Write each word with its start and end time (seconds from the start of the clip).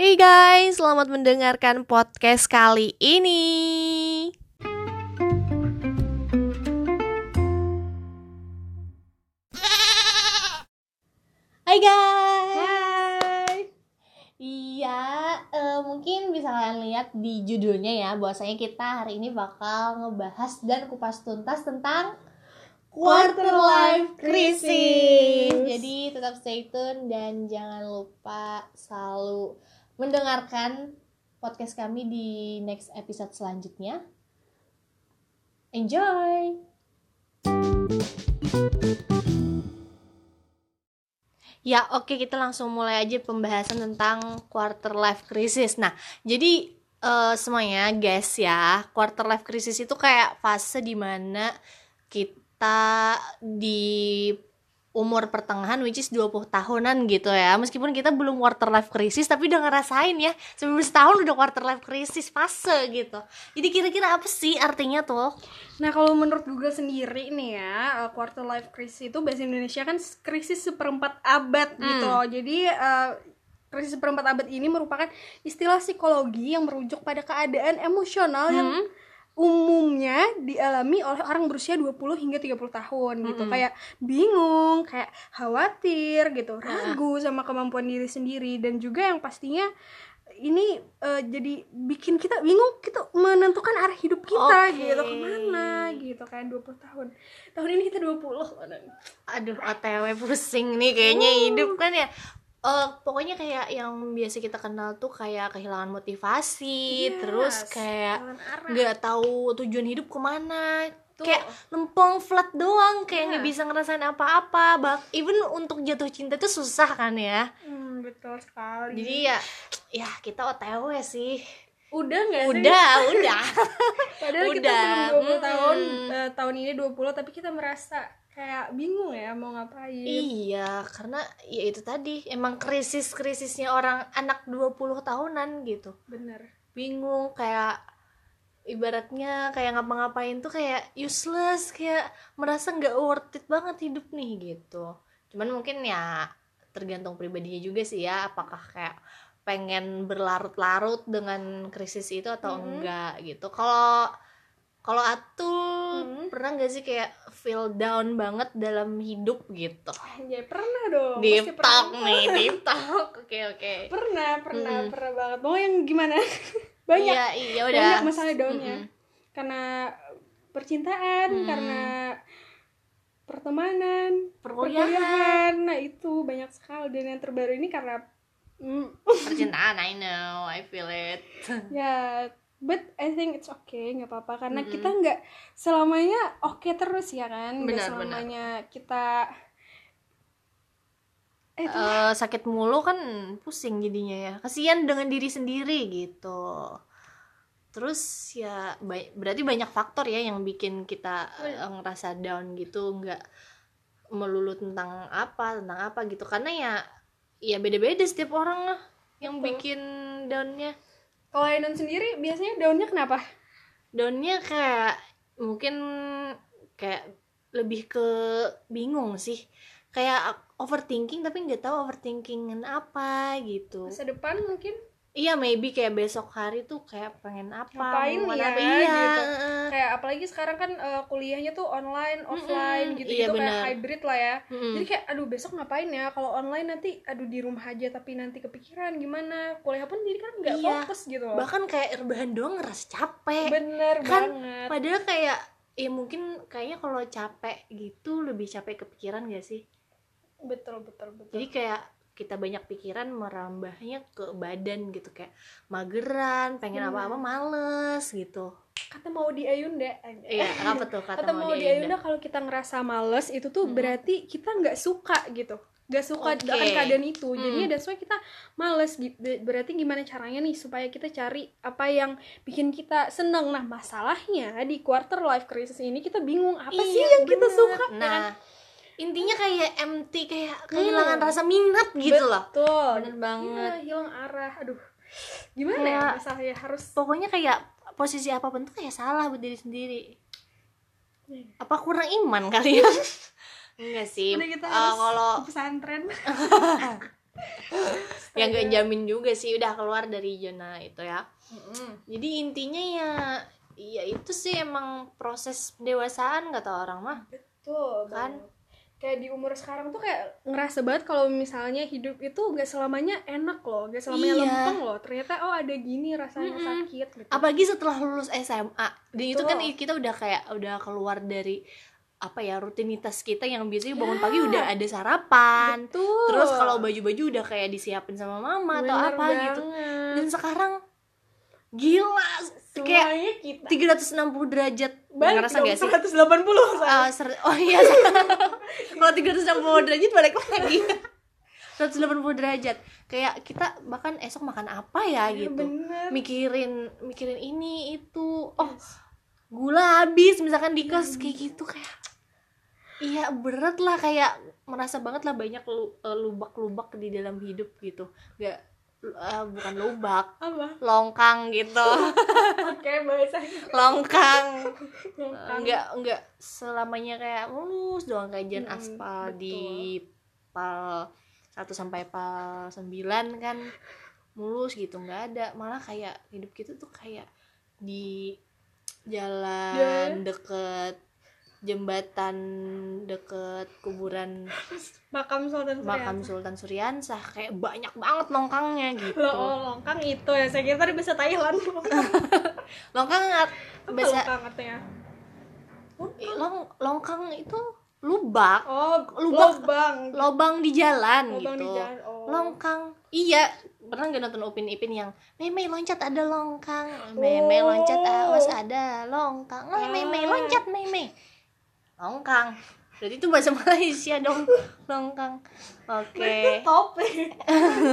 Hey 0.00 0.16
guys, 0.16 0.80
selamat 0.80 1.12
mendengarkan 1.12 1.84
podcast 1.84 2.48
kali 2.48 2.96
ini. 3.04 4.32
Hai 11.68 11.78
guys. 11.84 12.56
Hai. 12.56 13.56
Iya, 14.40 15.04
eh, 15.52 15.80
mungkin 15.84 16.32
bisa 16.32 16.48
kalian 16.48 16.80
lihat 16.80 17.12
di 17.12 17.44
judulnya 17.44 17.92
ya, 17.92 18.10
bahwasanya 18.16 18.56
kita 18.56 19.04
hari 19.04 19.20
ini 19.20 19.28
bakal 19.36 20.00
ngebahas 20.00 20.64
dan 20.64 20.88
kupas 20.88 21.20
tuntas 21.20 21.60
tentang 21.60 22.16
quarter 22.88 23.52
life 23.52 24.16
crisis. 24.16 25.52
Jadi 25.52 26.16
tetap 26.16 26.40
stay 26.40 26.72
tune 26.72 27.12
dan 27.12 27.52
jangan 27.52 27.84
lupa 27.84 28.64
selalu 28.72 29.60
mendengarkan 30.00 30.96
podcast 31.44 31.76
kami 31.76 32.08
di 32.08 32.28
next 32.64 32.88
episode 32.96 33.36
selanjutnya. 33.36 34.00
Enjoy. 35.76 36.56
Ya, 41.60 41.84
oke 41.92 42.16
kita 42.16 42.40
langsung 42.40 42.72
mulai 42.72 43.04
aja 43.04 43.20
pembahasan 43.20 43.76
tentang 43.76 44.40
quarter 44.48 44.96
life 44.96 45.28
crisis. 45.28 45.76
Nah, 45.76 45.92
jadi 46.24 46.72
eh, 47.04 47.34
semuanya 47.36 47.92
guys 47.92 48.40
ya, 48.40 48.88
quarter 48.96 49.28
life 49.28 49.44
crisis 49.44 49.76
itu 49.76 49.92
kayak 50.00 50.40
fase 50.40 50.80
di 50.80 50.96
mana 50.96 51.52
kita 52.08 53.20
di 53.36 54.32
umur 54.90 55.30
pertengahan 55.30 55.78
which 55.86 56.02
is 56.02 56.10
20 56.10 56.50
tahunan 56.50 57.06
gitu 57.06 57.30
ya. 57.30 57.54
Meskipun 57.54 57.94
kita 57.94 58.10
belum 58.10 58.42
quarter 58.42 58.66
life 58.68 58.90
crisis 58.90 59.30
tapi 59.30 59.46
udah 59.46 59.62
ngerasain 59.62 60.18
ya, 60.18 60.34
sebelum 60.58 60.82
setahun 60.82 61.22
udah 61.22 61.34
quarter 61.38 61.62
life 61.62 61.82
crisis 61.82 62.26
fase 62.26 62.90
gitu. 62.90 63.22
Jadi 63.54 63.68
kira-kira 63.70 64.18
apa 64.18 64.26
sih 64.26 64.58
artinya 64.58 65.06
tuh? 65.06 65.30
Nah 65.78 65.94
kalau 65.94 66.18
menurut 66.18 66.42
Google 66.42 66.74
sendiri 66.74 67.30
nih 67.30 67.62
ya 67.62 67.76
uh, 68.02 68.10
quarter 68.10 68.42
life 68.42 68.74
crisis 68.74 69.14
itu 69.14 69.18
bahasa 69.22 69.46
Indonesia 69.46 69.86
kan 69.86 69.96
krisis 70.26 70.66
seperempat 70.66 71.22
abad 71.22 71.78
gitu. 71.78 72.10
Jadi 72.34 72.66
uh, 72.66 73.14
krisis 73.70 73.94
seperempat 73.94 74.26
abad 74.26 74.46
ini 74.50 74.66
merupakan 74.66 75.06
istilah 75.46 75.78
psikologi 75.78 76.58
yang 76.58 76.66
merujuk 76.66 77.06
pada 77.06 77.22
keadaan 77.22 77.78
emosional 77.78 78.50
yang 78.50 78.68
umumnya 79.40 80.20
dialami 80.44 81.00
oleh 81.00 81.24
orang 81.24 81.48
berusia 81.48 81.80
20 81.80 81.96
hingga 82.20 82.36
30 82.36 82.60
tahun 82.60 83.14
gitu. 83.24 83.42
Kayak 83.48 83.72
bingung, 83.96 84.84
kayak 84.84 85.08
khawatir 85.32 86.36
gitu, 86.36 86.60
ragu 86.60 87.16
sama 87.24 87.40
kemampuan 87.48 87.88
diri 87.88 88.04
sendiri. 88.04 88.60
Dan 88.60 88.76
juga 88.76 89.08
yang 89.08 89.24
pastinya 89.24 89.64
ini 90.40 90.78
eh, 90.80 91.20
jadi 91.24 91.64
bikin 91.68 92.16
kita 92.16 92.40
bingung 92.40 92.80
kita 92.80 93.12
menentukan 93.16 93.74
arah 93.80 93.96
hidup 93.96 94.24
kita 94.28 94.72
Oke. 94.72 94.76
gitu. 94.76 95.02
Ke 95.02 95.16
mana 95.16 95.68
gitu 95.96 96.24
kan 96.28 96.44
20 96.48 96.76
tahun. 96.76 97.06
Tahun 97.56 97.68
ini 97.68 97.82
kita 97.88 97.98
20 97.98 98.20
Aduh. 98.20 98.92
aduh 99.24 99.56
otw 99.56 100.04
pusing 100.20 100.76
nih 100.76 100.92
kayaknya 100.92 101.30
hidup 101.48 101.80
kan 101.80 101.96
ya 101.96 102.06
Eh, 102.60 102.88
pokoknya 103.00 103.34
kayak 103.34 103.66
yang 103.70 103.88
biasa 104.12 104.36
kita 104.36 104.56
kenal 104.56 104.92
tuh 104.94 105.08
kayak 105.08 105.48
kehilangan 105.50 105.88
motivasi 105.90 106.76
Yes, 107.06 107.16
terus 107.18 107.56
kayak 107.66 108.20
nggak 108.66 109.00
tahu 109.00 109.56
tujuan 109.56 109.86
hidup 109.86 110.06
ke 110.06 110.18
mana 110.18 110.84
Tuh. 111.14 111.24
kayak 111.24 111.40
lempeng 111.68 112.16
flat 112.18 112.52
doang 112.52 113.04
kayak 113.04 113.24
nggak 113.30 113.42
Yes. 113.42 113.48
bisa 113.50 113.62
ngerasain 113.64 114.00
apa-apa 114.02 114.66
bak 114.76 114.98
even 115.10 115.40
untuk 115.50 115.80
jatuh 115.80 116.08
cinta 116.08 116.36
tuh 116.36 116.48
susah 116.50 116.88
kan 116.90 117.12
ya 117.12 117.48
Hmm, 117.62 118.00
betul 118.00 118.36
sekali 118.36 118.92
jadi 118.94 119.16
ya 119.26 119.38
ya 119.96 120.08
kita 120.18 120.44
otw 120.46 120.92
sih 121.00 121.40
udah 121.90 122.20
nggak 122.22 122.42
sih 122.42 122.52
udah 122.54 122.88
udah 123.10 123.42
padahal 124.20 124.46
kita 124.52 124.68
udah. 124.68 124.84
belum 125.10 125.24
20 125.26 125.40
tahun 125.42 125.76
Mm-mm. 125.78 126.12
eh, 126.12 126.28
tahun 126.30 126.54
ini 126.54 126.72
20 126.74 126.92
tapi 127.14 127.30
kita 127.30 127.48
merasa 127.48 128.04
kayak 128.34 128.72
bingung 128.78 129.12
ya 129.12 129.34
mau 129.34 129.50
ngapain 129.52 130.06
Iya, 130.06 130.86
karena 130.96 131.20
ya 131.44 131.62
itu 131.70 131.80
tadi 131.84 132.24
emang 132.30 132.56
krisis-krisisnya 132.56 133.68
orang 133.74 134.06
anak 134.16 134.46
20 134.48 135.02
tahunan 135.04 135.66
gitu. 135.68 135.92
bener 136.08 136.40
Bingung 136.72 137.34
kayak 137.36 137.82
ibaratnya 138.64 139.50
kayak 139.56 139.76
ngapa-ngapain 139.76 140.38
tuh 140.44 140.52
kayak 140.52 140.94
useless, 140.94 141.74
kayak 141.74 142.12
merasa 142.38 142.70
nggak 142.72 142.96
worth 142.96 143.34
it 143.36 143.44
banget 143.50 143.76
hidup 143.90 144.06
nih 144.14 144.30
gitu. 144.54 144.94
Cuman 145.32 145.48
mungkin 145.50 145.82
ya 145.82 146.28
tergantung 146.70 147.18
pribadinya 147.18 147.60
juga 147.60 147.82
sih 147.82 148.06
ya, 148.06 148.30
apakah 148.30 148.62
kayak 148.72 148.96
pengen 149.42 150.06
berlarut-larut 150.06 151.02
dengan 151.08 151.66
krisis 151.74 152.06
itu 152.14 152.28
atau 152.30 152.56
Mhm. 152.56 152.64
enggak 152.78 153.12
gitu. 153.26 153.46
Kalau 153.50 154.12
kalau 154.80 155.00
Atul 155.00 155.68
Mhm. 156.00 156.24
pernah 156.28 156.50
gak 156.54 156.70
sih 156.70 156.80
kayak 156.80 157.10
feel 157.34 157.68
down 157.70 158.14
banget 158.14 158.48
dalam 158.52 158.96
hidup 158.96 159.44
gitu? 159.50 159.92
ya 160.24 160.40
pernah 160.42 160.84
dong. 160.88 161.18
Pasti 161.18 161.52
talk 161.54 161.86
nih 161.94 162.22
deep 162.30 162.56
talk. 162.62 163.08
Oke 163.18 163.38
oke. 163.46 163.74
Pernah 163.88 164.30
pernah 164.40 164.76
Mm-mm. 164.78 164.90
pernah 164.90 165.12
banget. 165.12 165.38
Mau 165.40 165.54
yang 165.54 165.74
gimana? 165.84 166.16
Banyak. 166.90 167.06
Iya 167.06 167.24
iya 167.34 167.62
udah. 167.64 167.78
Banyak 167.78 168.04
masalah 168.04 168.34
daunnya 168.34 168.76
Mm-mm. 168.78 168.88
karena 169.30 169.62
percintaan 170.50 171.28
Hmm. 171.30 171.46
karena 171.46 171.82
pertemanan 173.24 174.10
perkuliahan. 174.40 175.54
Nah 175.60 175.78
itu 175.78 176.24
banyak 176.24 176.50
sekali. 176.50 176.90
Dan 176.90 177.04
yang 177.08 177.20
terbaru 177.20 177.52
ini 177.52 177.68
karena 177.68 178.02
mm, 178.58 178.86
percintaan 179.04 179.76
I 179.78 179.92
know 179.94 180.44
I 180.44 180.64
feel 180.64 180.88
it. 180.88 181.22
Ya 181.70 182.26
but 182.60 182.80
I 183.00 183.08
think 183.16 183.36
it's 183.38 183.48
okay 183.48 183.96
nggak 183.96 184.10
apa-apa. 184.12 184.34
Karena 184.48 184.60
Mm-mm. 184.60 184.72
kita 184.72 184.88
nggak 185.00 185.18
selamanya 185.56 186.18
oke 186.44 186.70
terus 186.80 187.06
ya 187.16 187.26
kan? 187.32 187.52
Nggak 187.68 187.80
Benar, 187.80 187.86
selamanya 187.86 188.64
kita 188.72 189.28
eh 191.56 191.70
Eh, 191.76 192.10
sakit 192.20 192.42
mulu 192.54 192.78
kan 192.88 192.98
pusing 193.44 193.74
jadinya 193.84 194.16
ya. 194.26 194.32
Kasihan 194.44 194.78
dengan 194.88 195.06
diri 195.12 195.28
sendiri 195.36 195.78
gitu. 195.96 196.28
Terus 197.70 198.00
ya 198.34 198.74
ba- 198.82 199.10
berarti 199.14 199.42
banyak 199.46 199.70
faktor 199.70 200.04
ya 200.10 200.18
yang 200.28 200.42
bikin 200.42 200.74
kita 200.90 201.30
eh, 201.46 201.70
ngerasa 201.70 202.18
down 202.18 202.58
gitu. 202.58 202.98
Nggak 202.98 203.22
melulu 204.18 204.52
tentang 204.58 204.90
apa 205.10 205.58
tentang 205.62 205.78
apa 205.88 206.00
gitu. 206.12 206.24
Karena 206.26 206.50
ya 206.62 206.72
ya 207.40 207.56
beda-beda 207.64 208.04
setiap 208.06 208.32
orang 208.36 208.60
lah 208.68 208.80
yang 209.24 209.40
Betul. 209.40 209.46
bikin 209.46 209.80
downnya 210.30 210.72
kalau 211.30 211.46
Ainan 211.46 211.78
sendiri 211.78 212.18
biasanya 212.18 212.58
daunnya 212.58 212.90
kenapa? 212.90 213.22
Downnya 213.94 214.42
kayak 214.42 214.94
mungkin 215.38 215.74
kayak 216.74 217.14
lebih 217.54 217.86
ke 217.90 218.06
bingung 218.70 219.18
sih. 219.18 219.46
Kayak 219.90 220.38
overthinking 220.58 221.26
tapi 221.26 221.46
nggak 221.46 221.66
tahu 221.66 221.86
overthinkingin 221.86 222.62
apa 222.62 223.38
gitu. 223.42 223.90
Masa 223.90 224.06
depan 224.06 224.38
mungkin 224.46 224.74
iya 225.20 225.32
maybe 225.34 225.68
kayak 225.70 225.92
besok 225.92 226.32
hari 226.32 226.64
tuh 226.64 226.80
kayak 226.82 227.20
pengen 227.20 227.52
apa 227.52 227.68
Ngapain 227.70 228.18
ya, 228.30 228.48
apa 228.48 228.58
iya 228.58 228.88
gitu. 228.90 229.22
kayak 229.68 229.90
apalagi 229.94 230.24
sekarang 230.24 230.56
kan 230.56 230.70
eh, 230.72 231.02
kuliahnya 231.04 231.52
tuh 231.52 231.68
online 231.68 232.24
offline 232.24 232.88
Mm-mm, 232.90 232.98
gitu. 232.98 233.10
Iya, 233.10 233.26
gitu 233.26 233.36
kayak 233.36 233.60
hybrid 233.62 234.00
lah 234.00 234.18
ya. 234.18 234.34
Mm-mm. 234.48 234.72
jadi 234.74 234.84
kayak 234.86 235.04
aduh 235.06 235.26
besok 235.26 235.50
ngapain 235.52 235.90
ya? 235.90 236.08
Kalau 236.10 236.30
online 236.32 236.66
nanti 236.66 236.90
aduh 237.04 237.26
di 237.26 237.38
rumah 237.38 237.64
aja 237.66 237.86
tapi 237.88 238.10
nanti 238.14 238.40
kepikiran 238.40 238.96
gimana? 238.96 239.60
Kuliah 239.60 239.84
pun 239.84 240.00
jadi 240.00 240.18
kan 240.18 240.32
nggak 240.40 240.56
Iya. 240.56 240.72
fokus 240.82 241.00
gitu 241.04 241.22
loh. 241.22 241.36
Bahkan 241.36 241.62
kayak 241.66 241.90
rebahan 242.00 242.30
doang 242.32 242.54
ngerasa 242.56 242.84
capek. 242.88 243.48
Bener 243.50 243.96
kan 244.00 244.22
banget. 244.32 244.66
padahal 244.66 245.00
kayak 245.04 245.38
ya 245.76 245.88
mungkin 245.88 246.20
kayaknya 246.46 246.76
kalau 246.76 247.00
capek 247.02 247.68
gitu 247.68 248.20
lebih 248.20 248.46
capek 248.46 248.84
kepikiran 248.84 249.28
gak 249.28 249.42
sih? 249.42 249.64
Betul 250.40 250.80
betul 250.82 251.12
betul. 251.14 251.32
Jadi 251.32 251.46
kayak 251.48 251.80
kita 252.20 252.36
banyak 252.36 252.60
pikiran 252.68 253.08
merambahnya 253.08 254.04
ke 254.12 254.36
badan 254.36 254.92
gitu 254.92 255.08
kayak 255.10 255.32
mageran 255.72 256.60
pengen 256.60 256.84
Bener. 256.84 256.92
apa-apa 256.92 257.16
males 257.16 258.04
gitu 258.06 258.52
kata 258.92 259.08
mau 259.08 259.32
di 259.32 259.48
Ayunda 259.48 259.96
iya 260.26 260.44
apa 260.66 260.84
tuh 260.84 261.00
kata, 261.00 261.24
kata 261.24 261.32
mau 261.32 261.52
di 261.52 261.64
Ayunda 261.64 261.96
kalau 261.96 262.20
kita 262.20 262.36
ngerasa 262.38 262.84
males 262.84 263.32
itu 263.32 263.48
tuh 263.48 263.64
Mm-mm. 263.64 263.72
berarti 263.72 264.28
kita 264.28 264.52
nggak 264.52 264.76
suka 264.76 265.16
gitu 265.32 265.56
nggak 265.90 266.06
suka 266.06 266.38
Oke. 266.38 266.46
akan 266.46 266.68
keadaan 266.70 267.02
itu 267.02 267.26
Mm. 267.26 267.40
jadinya 267.40 267.66
that's 267.68 267.86
why 267.86 267.96
kita 267.96 268.14
males 268.54 268.94
gitu 268.94 269.16
berarti 269.42 269.74
gimana 269.74 270.06
caranya 270.06 270.38
nih 270.38 270.54
supaya 270.54 270.86
kita 270.86 271.10
cari 271.10 271.50
apa 271.62 271.90
yang 271.90 272.14
bikin 272.42 272.70
kita 272.70 273.10
seneng 273.10 273.50
nah 273.50 273.64
masalahnya 273.64 274.54
di 274.62 274.84
quarter 274.84 275.18
life 275.18 275.46
crisis 275.46 275.80
ini 275.80 275.98
kita 275.98 276.20
bingung 276.20 276.54
apa 276.54 276.78
sih 276.78 276.94
Iya, 276.94 277.08
yang 277.16 277.24
kita 277.26 277.42
bener. 277.42 277.58
suka 277.58 277.84
ya 277.90 277.98
kan? 277.98 278.22
Intinya 279.00 279.34
kayak 279.34 279.70
empty 279.80 280.22
kayak 280.24 280.56
kehilangan 280.66 281.18
rasa 281.18 281.40
minat 281.42 281.88
gitu 281.92 282.20
loh. 282.22 282.44
Betul. 282.46 282.90
Bener 283.00 283.16
banget. 283.16 283.70
Iya, 283.72 283.82
hilang 283.82 284.10
arah. 284.10 284.52
Aduh. 284.60 284.80
Gimana 285.52 285.80
ya 285.80 285.84
Kayak- 285.98 286.14
masalahnya 286.16 286.54
harus 286.54 286.82
pokoknya 286.92 287.28
kayak 287.28 287.58
posisi 287.92 288.28
apa 288.28 288.46
pun 288.46 288.62
tuh 288.62 288.74
kayak 288.74 288.92
salah 288.92 289.26
buat 289.26 289.38
diri 289.38 289.56
sendiri. 289.56 290.02
Iya. 291.26 291.46
apa 291.58 291.74
kurang 291.78 292.10
iman 292.22 292.50
kali 292.50 292.78
ya? 292.78 292.90
Enggak 293.80 294.06
sih. 294.06 294.34
Udah 294.34 294.48
kita 294.50 294.66
Eh, 294.66 294.72
harus 294.72 294.98
kalau 294.98 295.30
ke 295.32 295.42
pesantren. 295.46 296.02
Ya 298.32 298.44
nggak 298.46 298.66
jamin 298.68 299.02
juga 299.04 299.32
sih 299.32 299.54
udah 299.54 299.72
keluar 299.72 300.06
dari 300.06 300.36
zona 300.36 300.78
itu 300.78 301.00
ya. 301.00 301.22
Jadi 302.04 302.28
intinya 302.38 302.82
ya 302.82 303.10
ya 303.74 304.02
itu 304.04 304.30
sih 304.30 304.58
emang 304.58 305.14
proses 305.16 305.72
pendewasaan 305.74 306.50
kata 306.50 306.70
orang 306.82 306.98
mah. 307.00 307.18
Betul 307.26 308.06
Kan? 308.06 308.36
banget. 308.36 308.59
Kayak 309.00 309.18
di 309.18 309.28
umur 309.28 309.52
sekarang 309.52 309.88
tuh 309.88 309.98
kayak 309.98 310.44
ngerasa 310.44 310.80
banget 310.80 311.02
kalau 311.02 311.26
misalnya 311.26 311.82
hidup 311.82 312.20
itu 312.20 312.36
gak 312.52 312.68
selamanya 312.68 313.16
enak 313.24 313.58
loh, 313.60 313.88
gak 313.88 313.98
selamanya 313.98 314.34
Iya. 314.34 314.42
lempeng 314.44 314.78
loh. 314.78 314.98
Ternyata 315.00 315.32
oh 315.40 315.54
ada 315.54 315.72
gini 315.72 316.12
rasanya 316.12 316.52
Mm-mm. 316.52 316.66
sakit 316.84 317.08
gitu. 317.16 317.30
apalagi 317.30 317.64
setelah 317.64 317.96
lulus 317.98 318.28
SMA 318.30 318.88
dan 319.10 319.24
itu 319.26 319.40
kan 319.42 319.56
kita 319.72 319.92
udah 319.94 320.12
kayak 320.12 320.42
udah 320.50 320.76
keluar 320.78 321.16
dari 321.18 321.64
apa 322.20 322.44
ya 322.44 322.60
rutinitas 322.60 323.24
kita 323.24 323.48
yang 323.48 323.64
biasanya 323.66 323.96
bangun 323.96 324.14
Ya. 324.14 324.22
pagi 324.22 324.38
udah 324.42 324.62
ada 324.68 324.86
sarapan 324.86 325.88
Betul. 325.88 326.26
terus 326.28 326.50
kalau 326.52 326.76
baju-baju 326.76 327.22
udah 327.32 327.44
kayak 327.46 327.72
disiapin 327.72 328.12
sama 328.12 328.36
mama 328.36 328.84
atau 328.84 328.92
Bener 328.92 329.08
apa 329.10 329.24
gitu 329.32 329.62
banget. 329.64 330.12
dan 330.12 330.26
sekarang 330.28 330.72
gila 331.72 332.20
kayak 332.76 333.06
Semuanya 333.08 333.32
kita 333.40 333.66
360 333.96 334.52
derajat 334.52 334.92
balik 335.10 335.42
ngerasa 335.42 335.58
gak 335.60 335.74
sih? 335.74 335.86
180 335.86 336.80
Ah, 336.80 337.10
ser- 337.10 337.42
oh 337.42 337.52
iya. 337.52 337.82
Kalau 338.98 339.12
360 339.12 339.42
derajat 339.82 340.10
balik 340.10 340.34
lagi. 340.48 340.78
180 341.80 342.06
derajat. 342.36 342.76
Kayak 343.06 343.42
kita 343.42 343.74
bahkan 343.84 344.14
esok 344.18 344.44
makan 344.44 344.68
apa 344.68 345.00
ya 345.02 345.26
Iya, 345.28 345.48
gitu. 345.48 345.58
bener. 345.58 346.08
mikirin 346.10 346.72
mikirin 347.00 347.36
ini 347.36 347.96
itu. 347.96 348.52
Oh 348.52 348.72
gula 349.50 350.06
habis 350.06 350.38
misalkan 350.38 350.78
di 350.78 350.86
kos 350.86 351.18
kayak 351.18 351.34
gitu 351.34 351.66
kayak. 351.66 351.90
Iya 353.00 353.32
berat 353.32 353.80
lah 353.80 353.96
kayak 353.96 354.38
merasa 354.62 355.00
banget 355.00 355.24
lah 355.24 355.34
banyak 355.34 355.64
eh, 355.64 356.16
lubak-lubak 356.16 356.94
di 356.94 357.10
dalam 357.10 357.40
hidup 357.40 357.74
gitu. 357.80 358.14
Nggak 358.38 358.69
eh, 359.02 359.42
bukan 359.46 359.74
lubak 359.74 360.36
apa? 360.36 360.76
longkang 360.78 361.48
gitu 361.48 361.88
Oke 362.70 362.92
bahasanya. 363.02 363.50
longkang 363.70 364.46
Longkang. 365.14 365.58
nggak 365.60 365.84
nggak 365.96 366.20
selamanya 366.36 367.16
kayak 367.16 367.46
mulus 367.48 368.04
doang 368.04 368.28
kayak 368.28 368.46
jalan 368.46 368.66
Mm, 368.66 368.74
aspal 368.74 369.20
betul. 369.26 369.38
di 369.38 369.58
pal 370.50 371.08
1 371.50 371.64
sampai 371.70 372.04
pal 372.04 372.68
9 372.68 372.84
kan 373.36 373.56
mulus 374.32 374.72
gitu 374.72 374.96
nggak 374.96 375.32
ada 375.32 375.46
malah 375.52 375.78
kayak 375.78 376.20
hidup 376.28 376.52
kita 376.52 376.74
tuh 376.74 376.88
kayak 376.88 377.26
di 377.76 378.36
jalan 379.04 380.22
deket 380.22 380.94
jembatan 381.60 382.36
deket 383.04 383.68
kuburan 383.80 384.48
Makam 385.10 385.44
Sultan 385.44 385.82
makam 385.82 386.16
Suryatsa. 386.18 386.28
Sultan 386.32 386.54
Suryansah 386.56 387.22
kayak 387.36 387.52
banyak 387.54 387.92
banget 387.92 388.26
longkangnya 388.28 388.88
gitu 388.96 389.18
Loh, 389.18 389.34
oh, 389.34 389.56
longkang 389.66 390.00
itu 390.00 390.30
ya. 390.30 390.46
Saya 390.46 390.62
kira 390.62 390.78
tadi 390.78 390.92
bahasa 390.94 391.12
Thailand. 391.12 391.58
longkang 392.96 393.22
nggak 393.22 393.48
bisa 393.90 394.18
longkang 394.18 394.42
artinya? 394.46 394.78
long 396.32 396.64
longkang 396.78 397.28
itu 397.30 397.60
lubak 398.00 398.64
Oh, 398.64 399.04
Lubang. 399.20 399.60
lubang. 399.60 399.96
lobang 400.16 400.54
di 400.64 400.72
jalan 400.72 401.36
Lubang 401.36 401.60
gitu 401.60 401.60
di 401.60 401.68
jalan. 401.68 401.96
Oh. 402.08 402.24
longkang 402.24 402.80
iya 403.10 403.44
pernah 403.82 404.08
gak 404.08 404.22
nonton 404.22 404.40
upin 404.40 404.64
ipin 404.64 404.94
yang 404.94 405.10
meme 405.36 405.68
loncat 405.68 406.00
ada 406.00 406.24
longkang 406.24 406.88
meme 407.12 407.60
Oh. 407.60 407.68
loncat 407.68 408.00
awas 408.00 408.48
ada 408.48 409.04
longkang 409.04 409.68
meme 409.92 410.24
loncat 410.24 410.64
meme 410.64 411.12
longkang 412.00 412.56
berarti 412.96 413.16
itu 413.16 413.28
bahasa 413.28 413.50
Malaysia 413.54 414.16
dong 414.18 414.44
longkang 414.84 415.40
oke 415.86 416.32
Topik. 416.60 417.30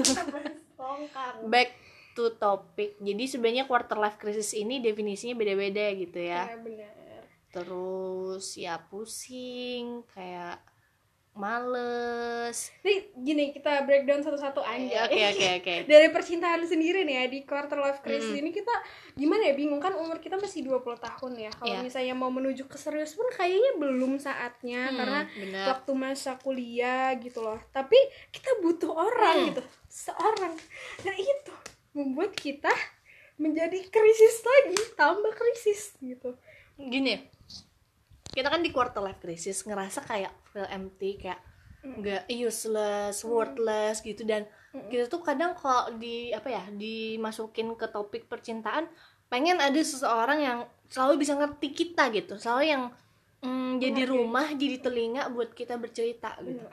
longkang. 0.80 1.36
back 1.46 1.70
to 2.12 2.34
topic 2.34 2.98
jadi 2.98 3.24
sebenarnya 3.24 3.64
quarter 3.64 3.96
life 3.96 4.18
crisis 4.18 4.52
ini 4.52 4.80
definisinya 4.80 5.36
beda-beda 5.36 5.86
gitu 5.94 6.18
ya 6.18 6.44
Ya, 6.46 6.58
benar. 6.58 7.24
terus 7.52 8.46
ya 8.56 8.76
pusing 8.84 10.02
kayak 10.10 10.58
males 11.38 12.74
Nih 12.80 13.14
gini 13.16 13.50
kita 13.50 13.82
breakdown 13.82 14.20
satu-satu 14.20 14.60
aja. 14.60 15.06
oke 15.06 15.22
oke 15.30 15.48
oke 15.58 15.74
Dari 15.90 16.08
percintaan 16.10 16.62
sendiri 16.62 17.02
nih 17.02 17.16
ya 17.16 17.26
di 17.28 17.40
quarter 17.42 17.78
life 17.78 18.02
crisis 18.02 18.34
ini 18.34 18.50
kita 18.50 18.74
gimana 19.14 19.44
ya 19.44 19.54
bingung 19.54 19.78
kan 19.78 19.94
umur 19.94 20.18
kita 20.18 20.36
masih 20.36 20.62
20 20.64 20.82
tahun 20.98 21.32
ya. 21.40 21.52
Kalau 21.52 21.70
Iya. 21.72 21.82
misalnya 21.82 22.14
mau 22.14 22.30
menuju 22.30 22.66
ke 22.66 22.76
serius 22.76 23.14
pun 23.14 23.30
kayaknya 23.30 23.78
belum 23.78 24.18
saatnya 24.18 24.82
Hmm, 24.84 24.96
karena 24.96 25.22
benar. 25.30 25.66
waktu 25.72 25.92
masa 25.94 26.32
kuliah 26.36 27.14
gitu 27.16 27.40
loh. 27.40 27.62
Tapi 27.70 27.98
kita 28.30 28.58
butuh 28.60 28.92
orang 28.92 29.36
Hmm. 29.38 29.48
gitu. 29.50 29.62
Seorang. 29.88 30.54
Nah 31.02 31.16
itu 31.16 31.54
membuat 31.94 32.34
kita 32.34 32.70
menjadi 33.36 33.86
krisis 33.86 34.42
lagi, 34.42 34.78
tambah 34.94 35.30
krisis 35.32 35.94
gitu. 36.00 36.34
gini 36.76 37.26
kita 38.30 38.48
kan 38.48 38.62
di 38.62 38.70
quarter 38.70 39.02
life 39.02 39.18
crisis 39.18 39.66
ngerasa 39.66 40.02
kayak 40.04 40.30
feel 40.58 40.66
empty 40.74 41.22
kayak 41.22 41.38
nggak 41.86 42.26
useless 42.34 43.22
worthless 43.22 44.02
gitu. 44.02 44.26
Dan 44.26 44.50
kita 44.90 45.06
tuh 45.06 45.22
kadang 45.22 45.54
kalau 45.54 45.94
di 45.94 46.34
apa 46.34 46.50
ya 46.50 46.66
dimasukin 46.74 47.78
ke 47.78 47.86
topik 47.94 48.26
percintaan 48.26 48.90
pengen 49.30 49.62
ada 49.62 49.78
seseorang 49.78 50.40
yang 50.42 50.60
selalu 50.90 51.22
bisa 51.22 51.38
ngerti 51.38 51.70
kita 51.78 52.10
gitu. 52.10 52.42
Selalu 52.42 52.64
yang 52.66 52.84
mm, 53.46 53.78
jadi 53.78 54.02
rumah 54.10 54.50
jadi 54.58 54.82
telinga 54.82 55.30
buat 55.30 55.54
kita 55.54 55.78
bercerita 55.78 56.34
gitu. 56.42 56.66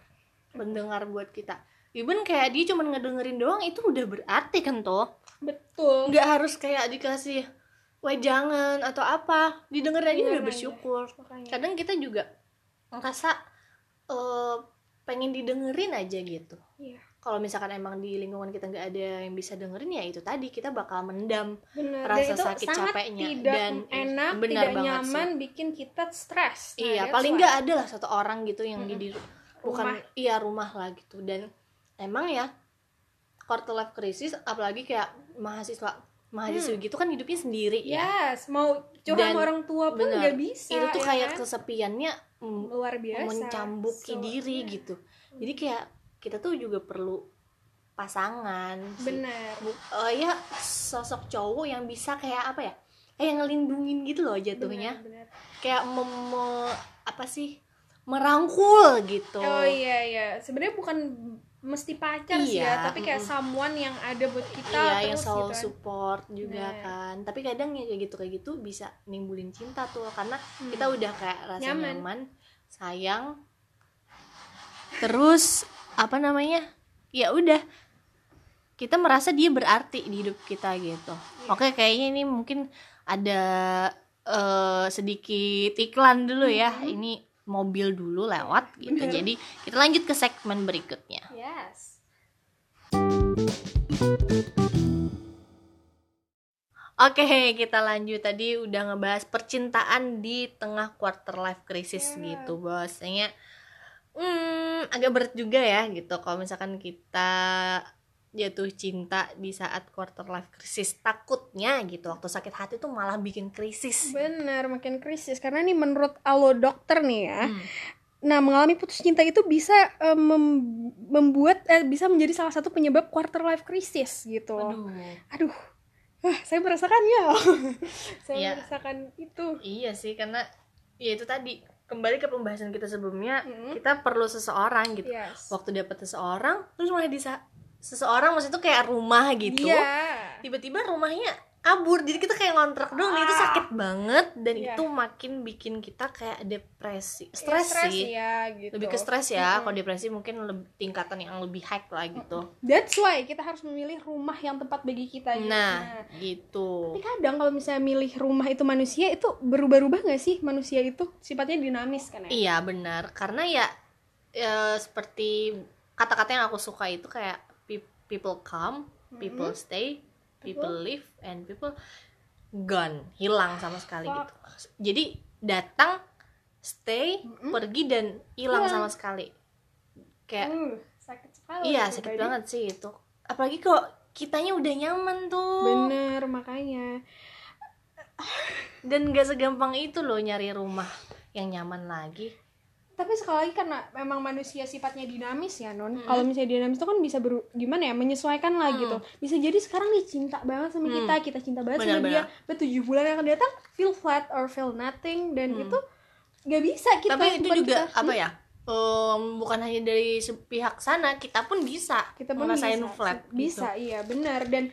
Pendengar 0.57 1.05
buat 1.05 1.29
kita. 1.29 1.61
Even 1.95 2.25
kayak 2.27 2.51
dia 2.57 2.73
cuma 2.75 2.83
ngedengerin 2.89 3.39
doang 3.39 3.63
itu 3.63 3.79
udah 3.85 4.03
berarti 4.09 4.59
kan 4.67 4.83
tuh 4.83 5.15
Betul. 5.39 6.11
nggak 6.11 6.27
harus 6.27 6.59
kayak 6.59 6.91
dikasih 6.91 7.47
wejangan 8.03 8.83
atau 8.83 9.05
apa. 9.05 9.63
Didengerin 9.71 10.11
aja 10.11 10.19
Iya, 10.19 10.31
udah 10.35 10.43
bersyukur. 10.43 11.03
Makanya. 11.23 11.49
kadang 11.55 11.79
kita 11.79 11.95
juga 11.95 12.27
ngerasa 12.91 13.54
eh, 14.07 14.57
pengen 15.03 15.31
didengerin 15.31 15.93
aja 15.93 16.19
gitu 16.19 16.57
Iya. 16.75 16.97
kalau 17.19 17.37
misalkan 17.37 17.73
emang 17.73 17.99
di 17.99 18.17
lingkungan 18.17 18.49
kita 18.49 18.67
nggak 18.67 18.87
ada 18.87 19.07
yang 19.23 19.33
bisa 19.33 19.55
dengerin 19.55 19.91
ya 19.91 20.03
itu 20.03 20.21
tadi 20.21 20.49
kita 20.49 20.69
bakal 20.71 21.03
mendam 21.03 21.57
Bener. 21.71 22.05
rasa 22.05 22.21
Dan 22.23 22.29
itu 22.31 22.43
sakit 22.43 22.67
sangat 22.67 22.87
capeknya. 22.91 23.25
tidak 23.27 23.55
Dan 23.55 23.75
enak, 23.87 24.33
benar 24.35 24.49
tidak 24.61 24.69
banget 24.75 24.85
nyaman, 24.87 25.29
bikin 25.39 25.69
kita 25.71 26.05
stres. 26.11 26.61
Nah, 26.75 26.83
iya 26.83 27.03
paling 27.09 27.33
nggak 27.35 27.55
ada 27.59 27.73
lah 27.75 27.87
satu 27.87 28.07
orang 28.07 28.45
gitu 28.45 28.63
yang 28.63 28.83
di 28.83 28.97
di- 28.99 29.17
bukan 29.61 29.85
Rumah. 29.87 30.13
iya 30.15 30.35
rumah 30.37 30.71
lah 30.71 30.93
gitu 30.93 31.21
dan 31.21 31.49
emang 31.97 32.29
ya 32.29 32.53
quarter 33.41 33.73
life 33.73 33.93
crisis 33.93 34.33
apalagi 34.39 34.83
kayak 34.83 35.09
mahasiswa 35.37 36.01
mahasiswa 36.31 36.75
gitu 36.75 36.95
kan 36.95 37.07
hidupnya 37.07 37.39
sendiri 37.39 37.81
ya 37.81 38.33
Yes, 38.33 38.49
mau 38.49 38.75
curhat 38.99 39.31
sama 39.31 39.41
orang 39.41 39.61
tua 39.63 39.87
pun 39.91 40.03
bener, 40.03 40.19
nggak 40.19 40.37
bisa. 40.37 40.75
itu 40.75 40.87
tuh 40.91 40.99
ya 40.99 41.07
kayak 41.07 41.29
kan? 41.31 41.39
kesepiannya 41.39 42.11
mm, 42.11 42.34
luar 42.69 42.99
biasa. 42.99 43.27
mencambuki 43.27 44.13
So, 44.15 44.21
diri 44.21 44.59
gitu 44.65 44.95
jadi 45.35 45.53
kayak 45.53 45.83
kita 46.19 46.39
tuh 46.39 46.55
juga 46.55 46.81
perlu 46.81 47.21
pasangan. 47.95 48.75
Bener. 49.01 49.55
Bu- 49.61 49.79
eh, 50.03 50.27
ya 50.27 50.35
sosok 50.59 51.29
cowok 51.29 51.63
yang 51.65 51.87
bisa 51.87 52.19
kayak 52.19 52.51
apa 52.51 52.61
ya 52.65 52.75
kayak 53.15 53.39
ngelindungin 53.39 54.03
gitu 54.03 54.27
loh 54.27 54.35
jatuhnya 54.35 54.99
Bener, 54.99 55.23
bener. 55.23 55.27
kayak 55.63 55.87
mem- 55.87 56.27
me- 56.29 56.75
apa 57.07 57.25
sih 57.25 57.63
merangkul 58.05 58.99
gitu 59.07 59.39
Oh 59.39 59.63
iya 59.63 60.03
iya. 60.03 60.27
Sebenarnya 60.39 60.75
bukan 60.75 60.97
mesti 61.65 61.97
pacar 61.97 62.37
sih 62.39 62.61
Iya, 62.61 62.69
ya, 62.69 62.73
tapi 62.85 63.01
kayak 63.01 63.19
someone 63.19 63.73
yang 63.75 63.97
ada 63.99 64.25
buat 64.29 64.45
kita 64.47 64.69
Iya, 64.71 64.93
yang 65.03 65.17
terus 65.17 65.25
selalu 65.25 65.41
gitu 65.41 65.49
kan. 65.49 65.59
support 65.59 66.23
juga 66.29 66.65
Bener. 66.69 66.85
kan. 66.85 67.15
Tapi 67.25 67.41
kadang 67.41 67.69
ya 67.73 67.85
kayak 67.85 68.01
gitu 68.03 68.15
kayak 68.15 68.33
gitu 68.35 68.51
bisa 68.59 68.87
nimbulin 69.05 69.49
cinta 69.49 69.89
tuh 69.89 70.05
karena 70.11 70.37
kita 70.63 70.85
udah 70.87 71.13
kayak 71.15 71.39
rasa 71.43 71.59
Hmm. 71.59 71.67
Nyaman. 71.67 71.97
nyaman, 71.97 72.19
sayang. 72.69 73.25
Terus 74.97 75.65
apa 75.95 76.17
namanya? 76.19 76.63
Ya 77.11 77.33
udah. 77.33 77.59
Kita 78.75 78.95
merasa 78.95 79.31
dia 79.31 79.49
berarti 79.49 80.03
di 80.03 80.21
hidup 80.21 80.37
kita 80.45 80.75
gitu. 80.77 81.15
Iya. 81.15 81.49
Oke, 81.49 81.73
kayaknya 81.73 82.07
ini 82.11 82.23
mungkin 82.25 82.69
ada 83.05 83.41
eh, 84.23 84.87
sedikit 84.89 85.73
iklan 85.75 86.25
dulu 86.25 86.45
ya. 86.45 86.73
Hmm. 86.73 86.93
Ini 86.93 87.24
mobil 87.45 87.93
dulu 87.93 88.29
lewat 88.29 88.77
gitu. 88.81 89.05
Jadi 89.05 89.37
kita 89.65 89.77
lanjut 89.77 90.03
ke 90.09 90.15
segmen 90.17 90.65
berikutnya. 90.65 91.25
Yes. 91.33 92.01
Oke, 96.95 97.27
kita 97.59 97.83
lanjut 97.83 98.23
tadi 98.23 98.55
udah 98.55 98.95
ngebahas 98.95 99.27
percintaan 99.27 100.23
di 100.23 100.47
tengah 100.47 100.95
quarter 100.95 101.35
life 101.43 101.67
crisis 101.67 102.15
Iya. 102.15 102.39
gitu, 102.39 102.63
bosnya. 102.63 103.35
Hmm, 104.15 104.87
agak 104.95 105.11
berat 105.11 105.33
juga 105.35 105.59
ya 105.59 105.91
gitu 105.91 106.23
kalau 106.23 106.39
misalkan 106.39 106.79
kita 106.79 107.31
jatuh 108.35 108.67
cinta 108.69 109.31
di 109.35 109.49
saat 109.49 109.89
quarter 109.89 110.27
life 110.27 110.51
crisis. 110.51 110.99
Takutnya 110.99 111.79
gitu 111.85 112.07
waktu 112.07 112.27
sakit 112.27 112.51
hati 112.51 112.75
tuh 112.77 112.89
malah 112.89 113.15
bikin 113.17 113.49
krisis. 113.49 114.11
Bener, 114.11 114.67
makin 114.67 114.99
krisis 114.99 115.39
karena 115.39 115.63
nih 115.63 115.73
menurut 115.73 116.19
alo 116.21 116.51
dokter 116.53 117.01
nih 117.01 117.23
ya. 117.25 117.43
Hmm. 117.47 117.63
nah 118.21 118.41
mengalami 118.41 118.73
putus 118.73 118.99
cinta 118.99 119.21
itu 119.21 119.45
bisa 119.45 119.77
mem- 120.15 120.89
membuat 121.05 121.61
eh, 121.67 121.85
bisa 121.85 122.09
menjadi 122.09 122.33
salah 122.35 122.51
satu 122.51 122.69
penyebab 122.69 123.07
quarter 123.07 123.45
life 123.45 123.63
crisis 123.63 124.25
gitu 124.25 124.57
Aduh. 124.57 124.89
aduh 125.29 125.55
Wah, 126.19 126.39
saya 126.41 126.57
merasakannya 126.59 127.21
saya 128.25 128.33
Iya. 128.35 128.51
merasakan 128.57 129.13
itu 129.15 129.47
Iya 129.61 129.93
sih 129.93 130.17
karena 130.17 130.41
ya 130.97 131.13
itu 131.13 131.29
tadi 131.29 131.61
kembali 131.85 132.17
ke 132.17 132.25
pembahasan 132.27 132.73
kita 132.73 132.89
sebelumnya 132.89 133.45
Mm. 133.45 133.77
kita 133.77 134.01
perlu 134.01 134.25
seseorang 134.25 134.97
gitu. 134.97 135.05
yes 135.05 135.53
Waktu 135.53 135.77
dapet 135.77 136.01
seseorang 136.01 136.65
terus 136.73 136.89
mulai 136.89 137.13
disa 137.13 137.45
seseorang 137.85 138.33
maksudnya 138.33 138.57
tuh 138.57 138.65
kayak 138.65 138.89
rumah 138.89 139.29
gitu. 139.37 139.69
Iya. 139.69 140.41
Tiba-tiba 140.41 140.81
rumahnya 140.89 141.29
kabur. 141.61 142.05
Jadi 142.05 142.21
kita 142.21 142.37
kayak 142.37 142.53
ngontrak 142.53 142.93
doang. 142.93 143.17
Itu 143.17 143.33
Ah. 143.33 143.41
sakit 143.49 143.67
banget. 143.73 144.27
Dan 144.37 144.57
Iya. 144.61 144.77
itu 144.77 144.85
makin 144.85 145.33
bikin 145.41 145.81
kita 145.81 146.13
kayak 146.13 146.45
depresi. 146.45 147.29
Ya, 147.29 147.37
stres 147.37 147.69
sih. 147.89 148.13
ya 148.13 148.53
gitu. 148.53 148.77
Lebih 148.77 148.93
ke 148.93 148.99
stres 149.01 149.33
ya. 149.33 149.65
Kalau 149.65 149.73
depresi 149.73 150.13
mungkin 150.13 150.45
lebih, 150.45 150.69
tingkatan 150.77 151.25
yang 151.25 151.41
lebih 151.41 151.65
high 151.65 151.85
lah 151.89 152.05
gitu. 152.05 152.53
That's 152.61 152.93
why 152.97 153.25
kita 153.25 153.41
harus 153.41 153.65
memilih 153.65 153.97
rumah 154.05 154.37
yang 154.37 154.61
tepat 154.61 154.85
bagi 154.85 155.09
kita 155.09 155.41
gitu. 155.41 155.49
nah 155.49 156.05
gitu. 156.21 156.93
Tapi 156.93 157.01
kadang 157.01 157.41
kalau 157.41 157.53
misalnya 157.53 157.81
milih 157.81 158.13
rumah 158.17 158.45
itu 158.45 158.61
manusia 158.61 159.09
itu 159.09 159.29
berubah-ubah 159.41 160.05
nggak 160.05 160.21
sih 160.21 160.45
manusia 160.45 160.85
itu? 160.85 161.09
Sifatnya 161.21 161.57
dinamis 161.57 162.13
kan 162.13 162.25
ya? 162.25 162.31
Iya 162.33 162.55
benar. 162.61 163.13
Karena 163.17 163.45
ya, 163.45 163.65
ya 164.33 164.77
seperti 164.77 165.57
kata-kata 165.97 166.29
yang 166.29 166.45
aku 166.45 166.61
suka 166.61 166.93
itu 166.93 167.09
kayak 167.09 167.41
people 168.07 168.41
come, 168.41 168.89
people 169.17 169.51
stay, 169.53 170.01
people 170.39 170.71
leave, 170.71 171.05
and 171.21 171.45
people 171.45 171.73
gone 172.53 173.03
hilang 173.15 173.59
sama 173.59 173.77
sekali 173.77 174.07
Fuck. 174.07 174.31
gitu. 174.31 174.35
Jadi 174.81 175.05
datang, 175.41 175.99
stay, 176.59 177.21
pergi 177.43 177.83
dan 177.85 178.07
hilang 178.35 178.65
Hilang. 178.65 178.73
sama 178.73 178.89
sekali. 178.89 179.27
Kayak 180.25 180.49
Uh, 180.51 180.75
sakit 180.99 181.31
sekali. 181.33 181.63
iya 181.69 181.85
sakit 181.89 182.15
tadi. 182.15 182.21
banget 182.21 182.43
sih 182.47 182.63
itu. 182.67 182.91
Apalagi 183.25 183.59
kok 183.59 183.83
kitanya 184.13 184.55
udah 184.55 184.73
nyaman 184.73 185.19
tuh 185.27 185.65
Bener 185.91 186.23
makanya. 186.25 187.03
dan 188.85 189.11
gak 189.11 189.27
segampang 189.27 189.75
itu 189.75 190.01
loh 190.01 190.17
nyari 190.17 190.55
rumah 190.55 190.87
yang 191.35 191.51
nyaman 191.51 191.89
lagi. 191.89 192.31
Tapi 192.95 193.13
sekali 193.19 193.37
lagi 193.47 193.53
karena 193.59 193.83
memang 193.91 194.23
manusia 194.23 194.63
sifatnya 194.65 195.03
dinamis 195.03 195.59
ya 195.59 195.75
non. 195.75 195.99
Kalau 196.07 196.23
misalnya 196.23 196.63
dinamis 196.63 196.79
itu 196.79 196.87
kan 196.87 196.99
bisa 197.03 197.19
beru 197.19 197.43
gimana 197.51 197.91
ya 197.91 197.95
menyesuaikan 197.95 198.55
lah 198.55 198.71
gitu. 198.79 198.97
Bisa 199.19 199.35
jadi 199.35 199.59
sekarang 199.59 199.91
nih 199.91 200.05
cinta 200.07 200.39
banget 200.47 200.79
sama 200.79 200.87
kita, 200.91 201.15
kita 201.27 201.39
cinta 201.43 201.61
banget 201.67 201.91
sama 201.91 202.07
dia. 202.07 202.23
But 202.47 202.63
tujuh 202.63 202.87
bulan 202.87 203.03
yang 203.11 203.19
akan 203.19 203.27
datang 203.35 203.53
feel 203.75 203.91
flat 203.91 204.31
or 204.31 204.47
feel 204.47 204.71
nothing 204.71 205.35
dan 205.35 205.59
itu 205.59 205.79
nggak 206.45 206.63
bisa 206.63 206.91
kita. 207.01 207.17
tapi 207.17 207.41
itu 207.41 207.49
juga 207.65 207.89
kita. 207.89 208.01
apa 208.05 208.13
ya 208.13 208.29
em, 208.69 209.23
bukan 209.41 209.59
hanya 209.65 209.81
dari 209.81 210.21
pihak 210.21 210.77
sana 210.81 211.17
kita 211.17 211.49
pun 211.49 211.65
bisa 211.65 212.05
kita 212.21 212.37
pun 212.37 212.49
ngerasain 212.49 212.81
bisa 212.81 212.93
flat 212.93 213.19
bisa 213.33 213.69
gitu. 213.77 213.89
iya 213.89 214.05
benar 214.05 214.45
dan 214.53 214.69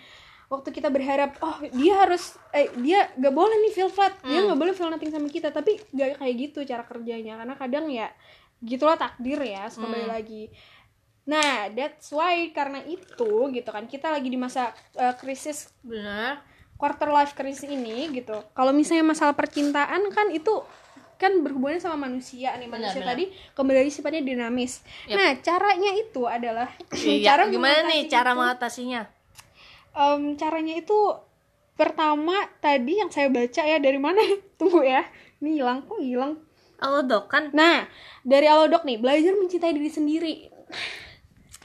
waktu 0.52 0.70
kita 0.70 0.88
berharap 0.88 1.40
oh 1.40 1.56
dia 1.72 1.96
harus 1.98 2.36
eh 2.52 2.68
dia 2.78 3.08
gak 3.14 3.32
boleh 3.32 3.56
nih 3.58 3.72
feel 3.72 3.88
flat 3.88 4.12
dia 4.22 4.36
Hmm. 4.38 4.52
nggak 4.52 4.60
boleh 4.60 4.74
feel 4.74 4.90
nothing 4.90 5.08
sama 5.08 5.26
kita 5.26 5.48
tapi 5.50 5.80
gak 5.90 6.20
kayak 6.20 6.36
gitu 6.38 6.60
cara 6.64 6.84
kerjanya 6.84 7.40
karena 7.40 7.56
kadang 7.56 7.88
ya 7.88 8.12
gitulah 8.60 8.94
takdir 8.94 9.40
ya 9.40 9.66
kembali 9.68 10.04
Hmm. 10.04 10.12
lagi 10.12 10.44
nah 11.24 11.70
that's 11.70 12.10
why 12.10 12.52
karena 12.52 12.84
itu 12.84 13.32
gitu 13.50 13.70
kan 13.70 13.86
kita 13.86 14.10
lagi 14.10 14.28
di 14.28 14.36
masa 14.36 14.70
eh, 14.94 15.16
krisis 15.16 15.72
benar 15.80 16.44
quarter 16.76 17.08
life 17.08 17.32
crisis 17.32 17.64
ini 17.64 18.12
gitu 18.12 18.36
kalau 18.52 18.70
misalnya 18.70 19.08
masalah 19.08 19.32
percintaan 19.32 20.04
kan 20.10 20.28
itu 20.30 20.52
kan 21.16 21.38
berhubungan 21.38 21.78
sama 21.78 21.96
manusia 22.02 22.50
nih 22.56 22.66
manusia 22.66 22.98
benar. 22.98 23.14
tadi 23.14 23.24
kembali 23.54 23.78
lagi 23.80 23.94
sifatnya 23.94 24.26
dinamis 24.26 24.82
Yap. 25.06 25.16
nah 25.16 25.30
caranya 25.40 25.92
itu 25.94 26.22
adalah 26.26 26.68
Iya, 26.92 27.38
gimana 27.46 27.54
mengatasi 27.78 27.94
nih 27.94 28.02
cara 28.10 28.26
itu- 28.28 28.40
mengatasinya 28.42 29.02
Em, 29.92 30.36
caranya 30.36 30.76
itu 30.76 30.96
pertama 31.74 32.36
tadi 32.60 33.00
yang 33.00 33.10
saya 33.10 33.28
baca 33.28 33.62
ya 33.62 33.78
dari 33.78 33.98
mana? 33.98 34.22
Tunggu 34.60 34.84
ya. 34.84 35.04
Ini 35.42 35.58
hilang 35.58 35.84
kok 35.84 36.00
hilang? 36.00 36.38
Allah 36.78 37.06
dok 37.06 37.30
kan? 37.30 37.50
Nah 37.52 37.86
dari 38.22 38.46
Alodok 38.46 38.86
nih 38.86 38.98
belajar 38.98 39.34
mencintai 39.34 39.74
diri 39.74 39.90
sendiri. 39.90 40.34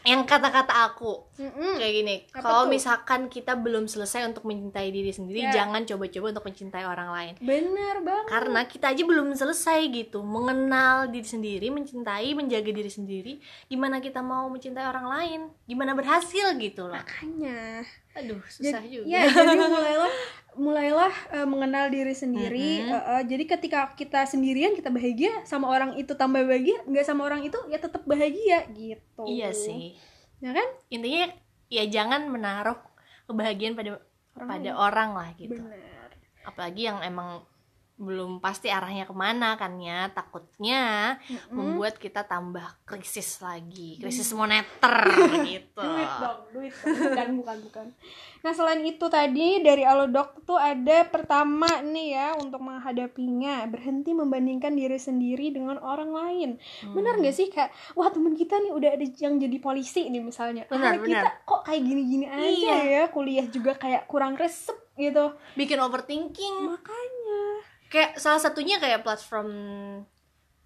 Yang 0.06 0.22
kata-kata 0.30 0.86
aku 0.86 1.34
Mm-mm. 1.34 1.82
kayak 1.82 1.94
gini 1.98 2.16
kalau 2.30 2.70
misalkan 2.70 3.26
kita 3.26 3.58
belum 3.58 3.90
selesai 3.90 4.22
untuk 4.30 4.46
mencintai 4.46 4.94
diri 4.94 5.10
sendiri 5.10 5.42
Ya. 5.42 5.50
jangan 5.50 5.82
coba-coba 5.82 6.30
untuk 6.30 6.46
mencintai 6.46 6.86
orang 6.86 7.10
lain. 7.10 7.32
Bener 7.42 8.06
banget. 8.06 8.30
Karena 8.30 8.60
kita 8.70 8.94
aja 8.94 9.02
belum 9.02 9.34
selesai 9.34 9.82
gitu 9.90 10.22
mengenal 10.22 11.10
diri 11.10 11.26
sendiri 11.26 11.66
mencintai 11.74 12.38
menjaga 12.38 12.70
diri 12.70 12.86
sendiri 12.86 13.32
gimana 13.66 13.98
kita 13.98 14.22
mau 14.22 14.46
mencintai 14.46 14.86
orang 14.86 15.06
lain? 15.10 15.40
Gimana 15.66 15.98
berhasil 15.98 16.54
gitu 16.54 16.86
loh. 16.86 16.94
Makanya 17.02 17.82
aduh 18.16 18.40
susah 18.48 18.80
Jadi- 18.82 18.90
juga. 18.90 19.04
ya 19.06 19.20
jadi 19.28 19.54
mulailah 19.60 20.12
mulailah 20.56 21.14
eh, 21.36 21.44
mengenal 21.44 21.92
diri 21.92 22.16
sendiri. 22.16 22.88
Mm-mm. 22.88 22.96
Eh, 22.96 23.04
eh, 23.12 23.22
jadi 23.28 23.44
ketika 23.44 23.92
kita 23.92 24.24
sendirian 24.24 24.72
kita 24.72 24.88
bahagia 24.88 25.44
sama 25.44 25.68
orang 25.68 26.00
itu 26.00 26.16
tambah 26.16 26.40
bahagia 26.40 26.80
nggak 26.88 27.04
sama 27.04 27.28
orang 27.28 27.44
itu 27.44 27.60
ya 27.68 27.76
tetap 27.76 28.08
bahagia 28.08 28.64
gitu. 28.72 29.22
Iya 29.28 29.52
sih. 29.52 30.00
Ya 30.40 30.56
kan? 30.56 30.64
Intinya 30.88 31.28
ya 31.68 31.84
jangan 31.86 32.32
menaruh 32.32 32.80
kebahagiaan 33.28 33.76
pada 33.76 34.00
Orang 34.36 34.48
pada 34.52 34.70
orang 34.76 35.10
lah 35.16 35.28
gitu. 35.36 35.56
Bener 35.60 35.96
apalagi 36.46 36.86
yang 36.86 37.02
emang 37.02 37.42
belum 37.96 38.38
pasti 38.38 38.68
arahnya 38.68 39.02
ke 39.02 39.12
mana 39.12 39.54
kan 39.54 39.76
ya. 39.76 40.08
Takutnya 40.08 41.16
membuat 41.48 41.96
kita 41.96 42.22
tambah 42.22 42.64
krisis 42.84 43.40
lagi 43.40 43.96
krisis 43.96 44.30
moneter 44.30 44.96
gitu. 45.48 45.80
duit 45.80 46.12
dong 46.18 46.38
duit 46.50 46.72
dong. 46.74 46.92
bukan 46.92 47.28
bukan 47.36 47.56
bukan. 47.62 47.86
Nah 48.38 48.52
selain 48.52 48.80
itu 48.80 49.06
tadi 49.06 49.58
dari 49.58 49.82
alodok 49.82 50.44
tuh 50.44 50.54
ada 50.54 51.02
pertama 51.04 51.66
nih 51.80 52.08
ya 52.12 52.28
untuk 52.36 52.60
menghadapinya 52.60 53.64
berhenti 53.66 54.12
membandingkan 54.12 54.72
diri 54.72 54.96
sendiri 54.96 55.50
dengan 55.50 55.76
orang 55.78 56.10
lain. 56.10 56.50
Hmm. 56.82 56.92
benar 56.92 57.16
nggak 57.16 57.32
sih 57.32 57.48
kayak 57.48 57.68
wah 57.92 58.06
temen 58.06 58.32
kita 58.32 58.58
nih 58.58 58.70
udah 58.70 58.90
ada 58.92 59.06
yang 59.16 59.36
jadi 59.36 59.56
polisi 59.56 60.06
nih 60.06 60.20
misalnya. 60.20 60.64
Benar, 60.66 60.84
Ah, 60.86 61.00
kita 61.00 61.08
benar. 61.24 61.32
kok 61.42 61.62
kayak 61.62 61.82
gini-gini 61.82 62.26
aja 62.26 62.44
Iya. 62.44 62.76
ya? 62.84 63.02
Kuliah 63.08 63.46
juga 63.46 63.72
kayak 63.72 64.04
kurang 64.06 64.36
resep 64.36 64.76
gitu. 64.94 65.32
Bikin 65.54 65.76
overthinking. 65.76 66.54
Makanya 66.66 67.55
kayak 67.92 68.18
salah 68.18 68.40
satunya 68.42 68.76
kayak 68.82 69.06
platform 69.06 69.50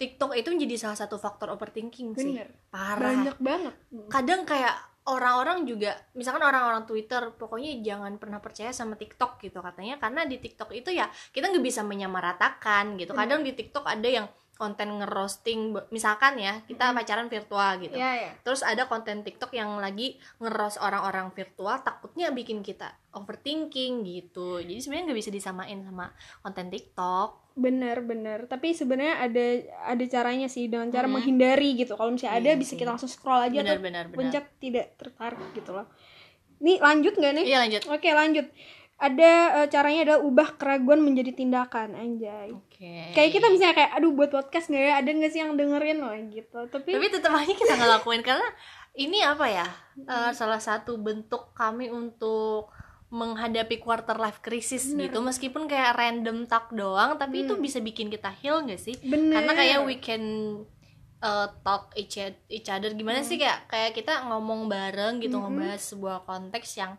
TikTok 0.00 0.32
itu 0.32 0.48
menjadi 0.48 0.88
salah 0.88 0.96
satu 0.96 1.20
faktor 1.20 1.52
overthinking 1.52 2.16
sih. 2.16 2.32
Bener. 2.40 2.48
parah. 2.72 3.12
Banyak 3.12 3.36
banget. 3.36 3.74
Kadang 4.08 4.48
kayak 4.48 4.72
orang-orang 5.04 5.68
juga 5.68 5.92
misalkan 6.16 6.40
orang-orang 6.40 6.88
Twitter 6.88 7.36
pokoknya 7.36 7.84
jangan 7.84 8.16
pernah 8.16 8.40
percaya 8.40 8.72
sama 8.72 8.96
TikTok 8.96 9.36
gitu 9.44 9.60
katanya. 9.60 10.00
Karena 10.00 10.24
di 10.24 10.40
TikTok 10.40 10.72
itu 10.72 10.88
ya 10.88 11.12
kita 11.36 11.52
nggak 11.52 11.64
bisa 11.64 11.84
menyamaratakan 11.84 12.96
gitu. 12.96 13.12
Kadang 13.12 13.44
di 13.44 13.52
TikTok 13.52 13.84
ada 13.84 14.08
yang 14.08 14.24
konten 14.61 15.00
ngerosting 15.00 15.73
misalkan 15.88 16.37
ya 16.37 16.61
kita 16.69 16.93
pacaran 16.93 17.33
virtual 17.33 17.81
gitu. 17.81 17.97
Ya 17.97 18.12
ya 18.29 18.31
terus 18.45 18.61
ada 18.61 18.85
konten 18.85 19.25
TikTok 19.25 19.57
yang 19.57 19.81
lagi 19.81 20.21
ngeros 20.37 20.76
orang-orang 20.76 21.33
virtual 21.33 21.81
takutnya 21.81 22.29
bikin 22.29 22.61
kita 22.61 22.93
overthinking 23.17 24.05
gitu. 24.05 24.61
Jadi 24.61 24.76
sebenarnya 24.76 25.05
nggak 25.09 25.21
bisa 25.25 25.33
disamain 25.33 25.81
sama 25.81 26.12
konten 26.45 26.69
TikTok. 26.69 27.57
Bener 27.57 28.05
bener. 28.05 28.45
Tapi 28.45 28.76
sebenarnya 28.76 29.25
ada 29.25 29.47
ada 29.88 30.05
caranya 30.05 30.52
sih 30.52 30.69
dengan 30.69 30.93
cara 30.93 31.09
Hmm. 31.09 31.17
menghindari 31.17 31.81
gitu. 31.81 31.97
Kalau 31.97 32.12
misalnya 32.12 32.37
ada 32.37 32.50
Iya 32.52 32.61
bisa 32.61 32.76
kita 32.76 32.93
langsung 32.93 33.09
scroll 33.09 33.40
aja 33.40 33.57
benar 33.64 33.81
tuh 33.81 33.83
benar 33.83 34.05
benar 34.12 34.19
pencet 34.21 34.45
tidak 34.61 34.87
tertarik 35.00 35.49
gitu 35.57 35.73
loh. 35.73 35.88
Nih 36.61 36.76
lanjut 36.76 37.17
nggak 37.17 37.33
nih? 37.40 37.45
Iya 37.49 37.59
lanjut. 37.64 37.83
Oke 37.88 38.12
lanjut 38.12 38.47
ada 39.00 39.33
eh, 39.64 39.69
caranya 39.73 40.00
adalah 40.04 40.21
ubah 40.21 40.49
keraguan 40.61 41.00
menjadi 41.00 41.33
tindakan 41.33 41.97
anjay. 41.97 42.52
Oke. 42.52 43.16
Kayak 43.16 43.30
kita 43.33 43.47
misalnya 43.49 43.75
kayak 43.80 43.92
aduh 43.97 44.12
buat 44.12 44.28
podcast 44.28 44.69
nggak 44.69 44.85
ya? 44.85 44.95
Ada 45.00 45.11
nggak 45.16 45.30
sih 45.33 45.40
yang 45.40 45.52
dengerin 45.57 45.99
loh 46.04 46.12
gitu. 46.28 46.59
Tapi, 46.69 46.90
tapi 46.92 47.07
tetap 47.09 47.33
aja 47.33 47.49
kita 47.57 47.75
ngelakuin 47.80 48.21
karena 48.21 48.49
ini 49.00 49.25
apa 49.25 49.47
ya 49.49 49.66
eh, 50.04 50.30
salah 50.37 50.61
satu 50.61 51.00
bentuk 51.00 51.57
kami 51.57 51.88
untuk 51.88 52.69
menghadapi 53.11 53.80
quarter 53.80 54.21
life 54.21 54.45
crisis 54.45 54.92
gitu. 54.92 55.19
Meskipun 55.19 55.64
kayak 55.64 55.97
random 55.97 56.45
talk 56.45 56.69
doang 56.71 57.16
tapi 57.16 57.49
itu 57.49 57.57
bisa 57.57 57.80
bikin 57.80 58.12
kita 58.12 58.30
heal 58.30 58.62
gak 58.69 58.78
sih? 58.78 58.95
Bener. 59.00 59.40
karena 59.40 59.52
kayak 59.57 59.78
we 59.83 59.97
can 59.99 60.23
uh, 61.25 61.49
talk 61.66 61.90
each, 61.97 62.21
each 62.47 62.69
other. 62.69 62.92
Gimana 62.95 63.25
sih 63.26 63.35
kayak 63.40 63.66
kayak 63.66 63.97
kita 63.99 64.28
ngomong 64.28 64.71
bareng 64.71 65.19
gitu 65.19 65.40
ngebahas 65.40 65.83
sebuah 65.83 66.23
konteks 66.28 66.78
yang 66.78 66.95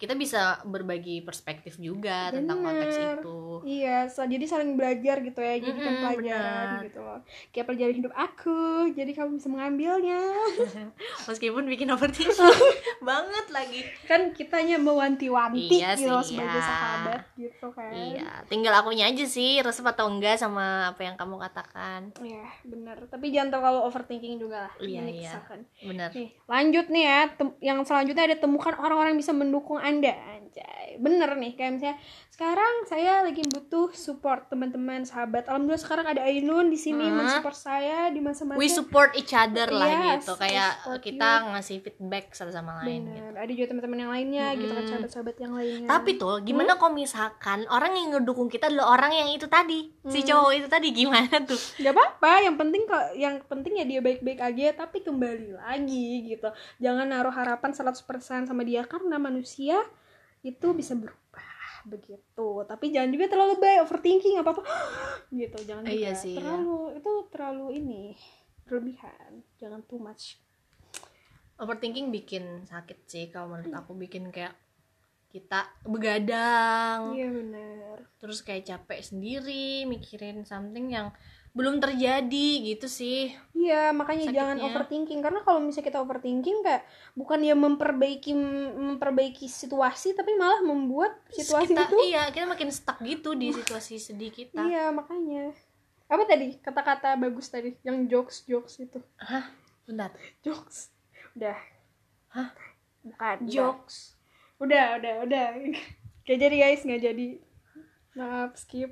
kita 0.00 0.16
bisa 0.16 0.40
berbagi 0.64 1.20
perspektif 1.20 1.76
juga 1.76 2.32
tentang 2.32 2.64
konteks 2.64 2.96
Bener. 2.96 3.16
itu 3.20 3.38
Iya, 3.60 4.08
so, 4.08 4.24
jadi 4.24 4.40
saling 4.42 4.72
belajar 4.72 5.20
gitu 5.20 5.36
ya, 5.36 5.60
jadi 5.60 5.76
kan 5.76 5.92
Mm-mm, 5.92 6.02
pelajaran 6.02 6.68
gitu 6.80 7.00
loh. 7.00 7.20
Kayak 7.52 7.66
pelajaran 7.68 7.94
hidup 7.94 8.14
aku, 8.16 8.58
jadi 8.90 9.12
kamu 9.12 9.36
bisa 9.36 9.48
mengambilnya. 9.48 10.20
meskipun 11.28 11.68
bikin 11.68 11.88
overthinking 11.88 12.32
banget 13.04 13.46
lagi 13.50 13.80
kan 14.04 14.32
kitanya 14.32 14.76
mewanti-wanti 14.76 15.76
Iya 15.76 15.92
gitu 15.94 16.16
sih, 16.24 16.36
sebagai 16.36 16.56
iya. 16.56 16.64
sahabat 16.64 17.20
gitu 17.36 17.66
kan. 17.70 17.90
iya 17.92 18.30
tinggal 18.46 18.72
akunya 18.74 19.04
aja 19.06 19.24
sih 19.24 19.60
resep 19.60 19.84
atau 19.84 20.08
enggak 20.08 20.36
sama 20.36 20.88
apa 20.88 21.00
yang 21.02 21.16
kamu 21.16 21.36
katakan 21.38 22.00
Iya, 22.20 22.44
benar. 22.64 22.96
Tapi 23.06 23.28
jangan 23.28 23.50
terlalu 23.52 23.80
overthinking 23.84 24.36
juga 24.36 24.68
lah. 24.68 24.72
Iya, 24.78 25.00
Ini 25.02 25.12
iya. 25.20 25.32
benar 25.82 26.08
Nih, 26.12 26.28
lanjut 26.46 26.86
nih 26.88 27.04
ya. 27.04 27.20
Yang 27.60 27.78
selanjutnya 27.86 28.24
ada 28.24 28.36
temukan 28.38 28.74
orang-orang 28.74 29.12
yang 29.12 29.20
bisa 29.20 29.32
mendukung 29.32 29.78
and 29.90 30.39
Anjay. 30.50 30.98
Bener 30.98 31.30
nih, 31.38 31.54
kayak 31.54 31.72
misalnya 31.78 31.96
sekarang 32.34 32.74
saya 32.90 33.22
lagi 33.22 33.46
butuh 33.46 33.94
support 33.94 34.50
teman-teman, 34.50 35.06
sahabat. 35.06 35.46
Alhamdulillah 35.46 35.78
sekarang 35.78 36.06
ada 36.10 36.26
Ainun 36.26 36.66
di 36.66 36.78
sini 36.80 37.06
Hah? 37.06 37.14
mensupport 37.14 37.54
saya 37.54 38.10
di 38.10 38.18
masa-masa 38.18 38.58
we 38.58 38.66
support 38.66 39.14
each 39.14 39.30
other 39.30 39.70
lah 39.70 39.86
Yes, 39.86 40.26
gitu 40.26 40.34
I 40.34 40.50
kayak 40.50 40.72
kita 40.98 41.28
ngasih 41.54 41.76
feedback 41.86 42.34
satu 42.34 42.50
sama 42.50 42.82
lain 42.82 43.06
gitu. 43.06 43.22
Bener. 43.22 43.32
Ada 43.38 43.52
juga 43.54 43.66
teman-teman 43.70 43.98
yang 44.02 44.10
lainnya 44.10 44.46
gitu 44.58 44.72
kan 44.74 44.84
sahabat-sahabat 44.90 45.36
yang 45.38 45.52
lainnya. 45.54 45.86
Tapi 45.86 46.10
tuh 46.18 46.36
gimana 46.42 46.72
kalau 46.74 46.92
misalkan 46.98 47.62
orang 47.70 47.92
yang 47.94 48.08
ngedukung 48.18 48.50
kita 48.50 48.66
adalah 48.66 48.98
orang 48.98 49.12
yang 49.14 49.28
itu 49.30 49.46
tadi 49.46 49.86
si 50.10 50.26
cowok 50.26 50.52
itu 50.58 50.66
tadi 50.66 50.88
gimana 50.90 51.46
tuh? 51.46 51.60
nggak 51.78 51.94
apa-apa 51.94 52.32
yang 52.42 52.56
penting 52.58 52.82
kok 52.88 53.06
yang 53.14 53.34
penting 53.46 53.78
ya 53.78 53.84
dia 53.86 54.00
baik-baik 54.02 54.40
aja 54.42 54.66
tapi 54.74 55.04
kembali 55.06 55.60
lagi 55.60 56.34
gitu 56.34 56.48
jangan 56.82 57.06
naruh 57.06 57.32
harapan 57.32 57.70
100% 57.70 58.00
sama 58.48 58.62
dia 58.64 58.82
karena 58.88 59.20
manusia 59.20 59.78
itu 60.40 60.66
bisa 60.72 60.96
berubah 60.96 61.52
begitu. 61.88 62.48
Tapi 62.64 62.84
jangan 62.92 63.10
juga 63.12 63.26
terlalu 63.28 63.54
baik 63.60 63.78
overthinking 63.88 64.36
apa 64.40 64.50
apa 64.56 64.62
gitu 65.40 65.58
jangan 65.64 65.82
juga. 65.86 65.96
Iya 65.96 66.12
sih, 66.16 66.34
iya. 66.34 66.38
terlalu 66.40 66.78
itu 66.96 67.12
terlalu 67.32 67.66
ini 67.76 68.02
berlebihan. 68.64 69.30
Jangan 69.60 69.80
too 69.88 70.00
much. 70.00 70.40
Overthinking 71.60 72.08
bikin 72.08 72.64
sakit 72.64 72.98
sih 73.04 73.28
kalau 73.28 73.52
menurut 73.52 73.72
aku. 73.72 73.92
Bikin 73.92 74.32
kayak 74.32 74.56
kita 75.28 75.68
begadang. 75.84 77.12
Iya 77.12 77.28
benar 77.28 77.80
terus 78.20 78.44
kayak 78.44 78.68
capek 78.68 79.00
sendiri 79.00 79.88
mikirin 79.88 80.44
something 80.44 80.92
yang 80.92 81.08
belum 81.50 81.82
terjadi 81.82 82.48
gitu 82.62 82.86
sih. 82.86 83.34
Iya, 83.58 83.90
makanya 83.90 84.30
jangan 84.30 84.56
Sakitnya. 84.62 84.70
overthinking 84.70 85.20
karena 85.20 85.40
kalau 85.42 85.58
misalnya 85.58 85.86
kita 85.90 85.98
overthinking 85.98 86.58
kayak 86.62 86.86
bukan 87.18 87.42
dia 87.42 87.58
memperbaiki 87.58 88.32
memperbaiki 88.78 89.50
situasi 89.50 90.14
tapi 90.14 90.38
malah 90.38 90.62
membuat 90.62 91.18
situasi 91.34 91.74
kita 91.74 91.90
itu 91.90 91.96
iya 92.06 92.30
kita 92.30 92.46
makin 92.46 92.70
stuck 92.70 93.02
gitu 93.02 93.34
di 93.34 93.50
situasi 93.50 93.98
sedih 93.98 94.30
kita. 94.30 94.62
Iya, 94.62 94.94
makanya. 94.94 95.50
Apa 96.06 96.22
tadi? 96.26 96.58
Kata-kata 96.62 97.18
bagus 97.18 97.50
tadi 97.50 97.74
yang 97.82 98.06
jokes 98.06 98.46
jokes 98.46 98.78
itu. 98.78 99.02
Hah? 99.18 99.50
Bentar. 99.90 100.14
Jokes. 100.46 100.94
Udah. 101.34 101.58
Hah? 102.30 102.54
Bukan. 103.02 103.50
Jokes. 103.50 104.14
Udah, 104.62 105.02
udah, 105.02 105.14
udah. 105.26 105.46
Gak 106.26 106.38
jadi 106.38 106.56
guys, 106.62 106.86
nggak 106.86 107.02
jadi. 107.10 107.28
Maaf, 108.18 108.58
skip. 108.58 108.90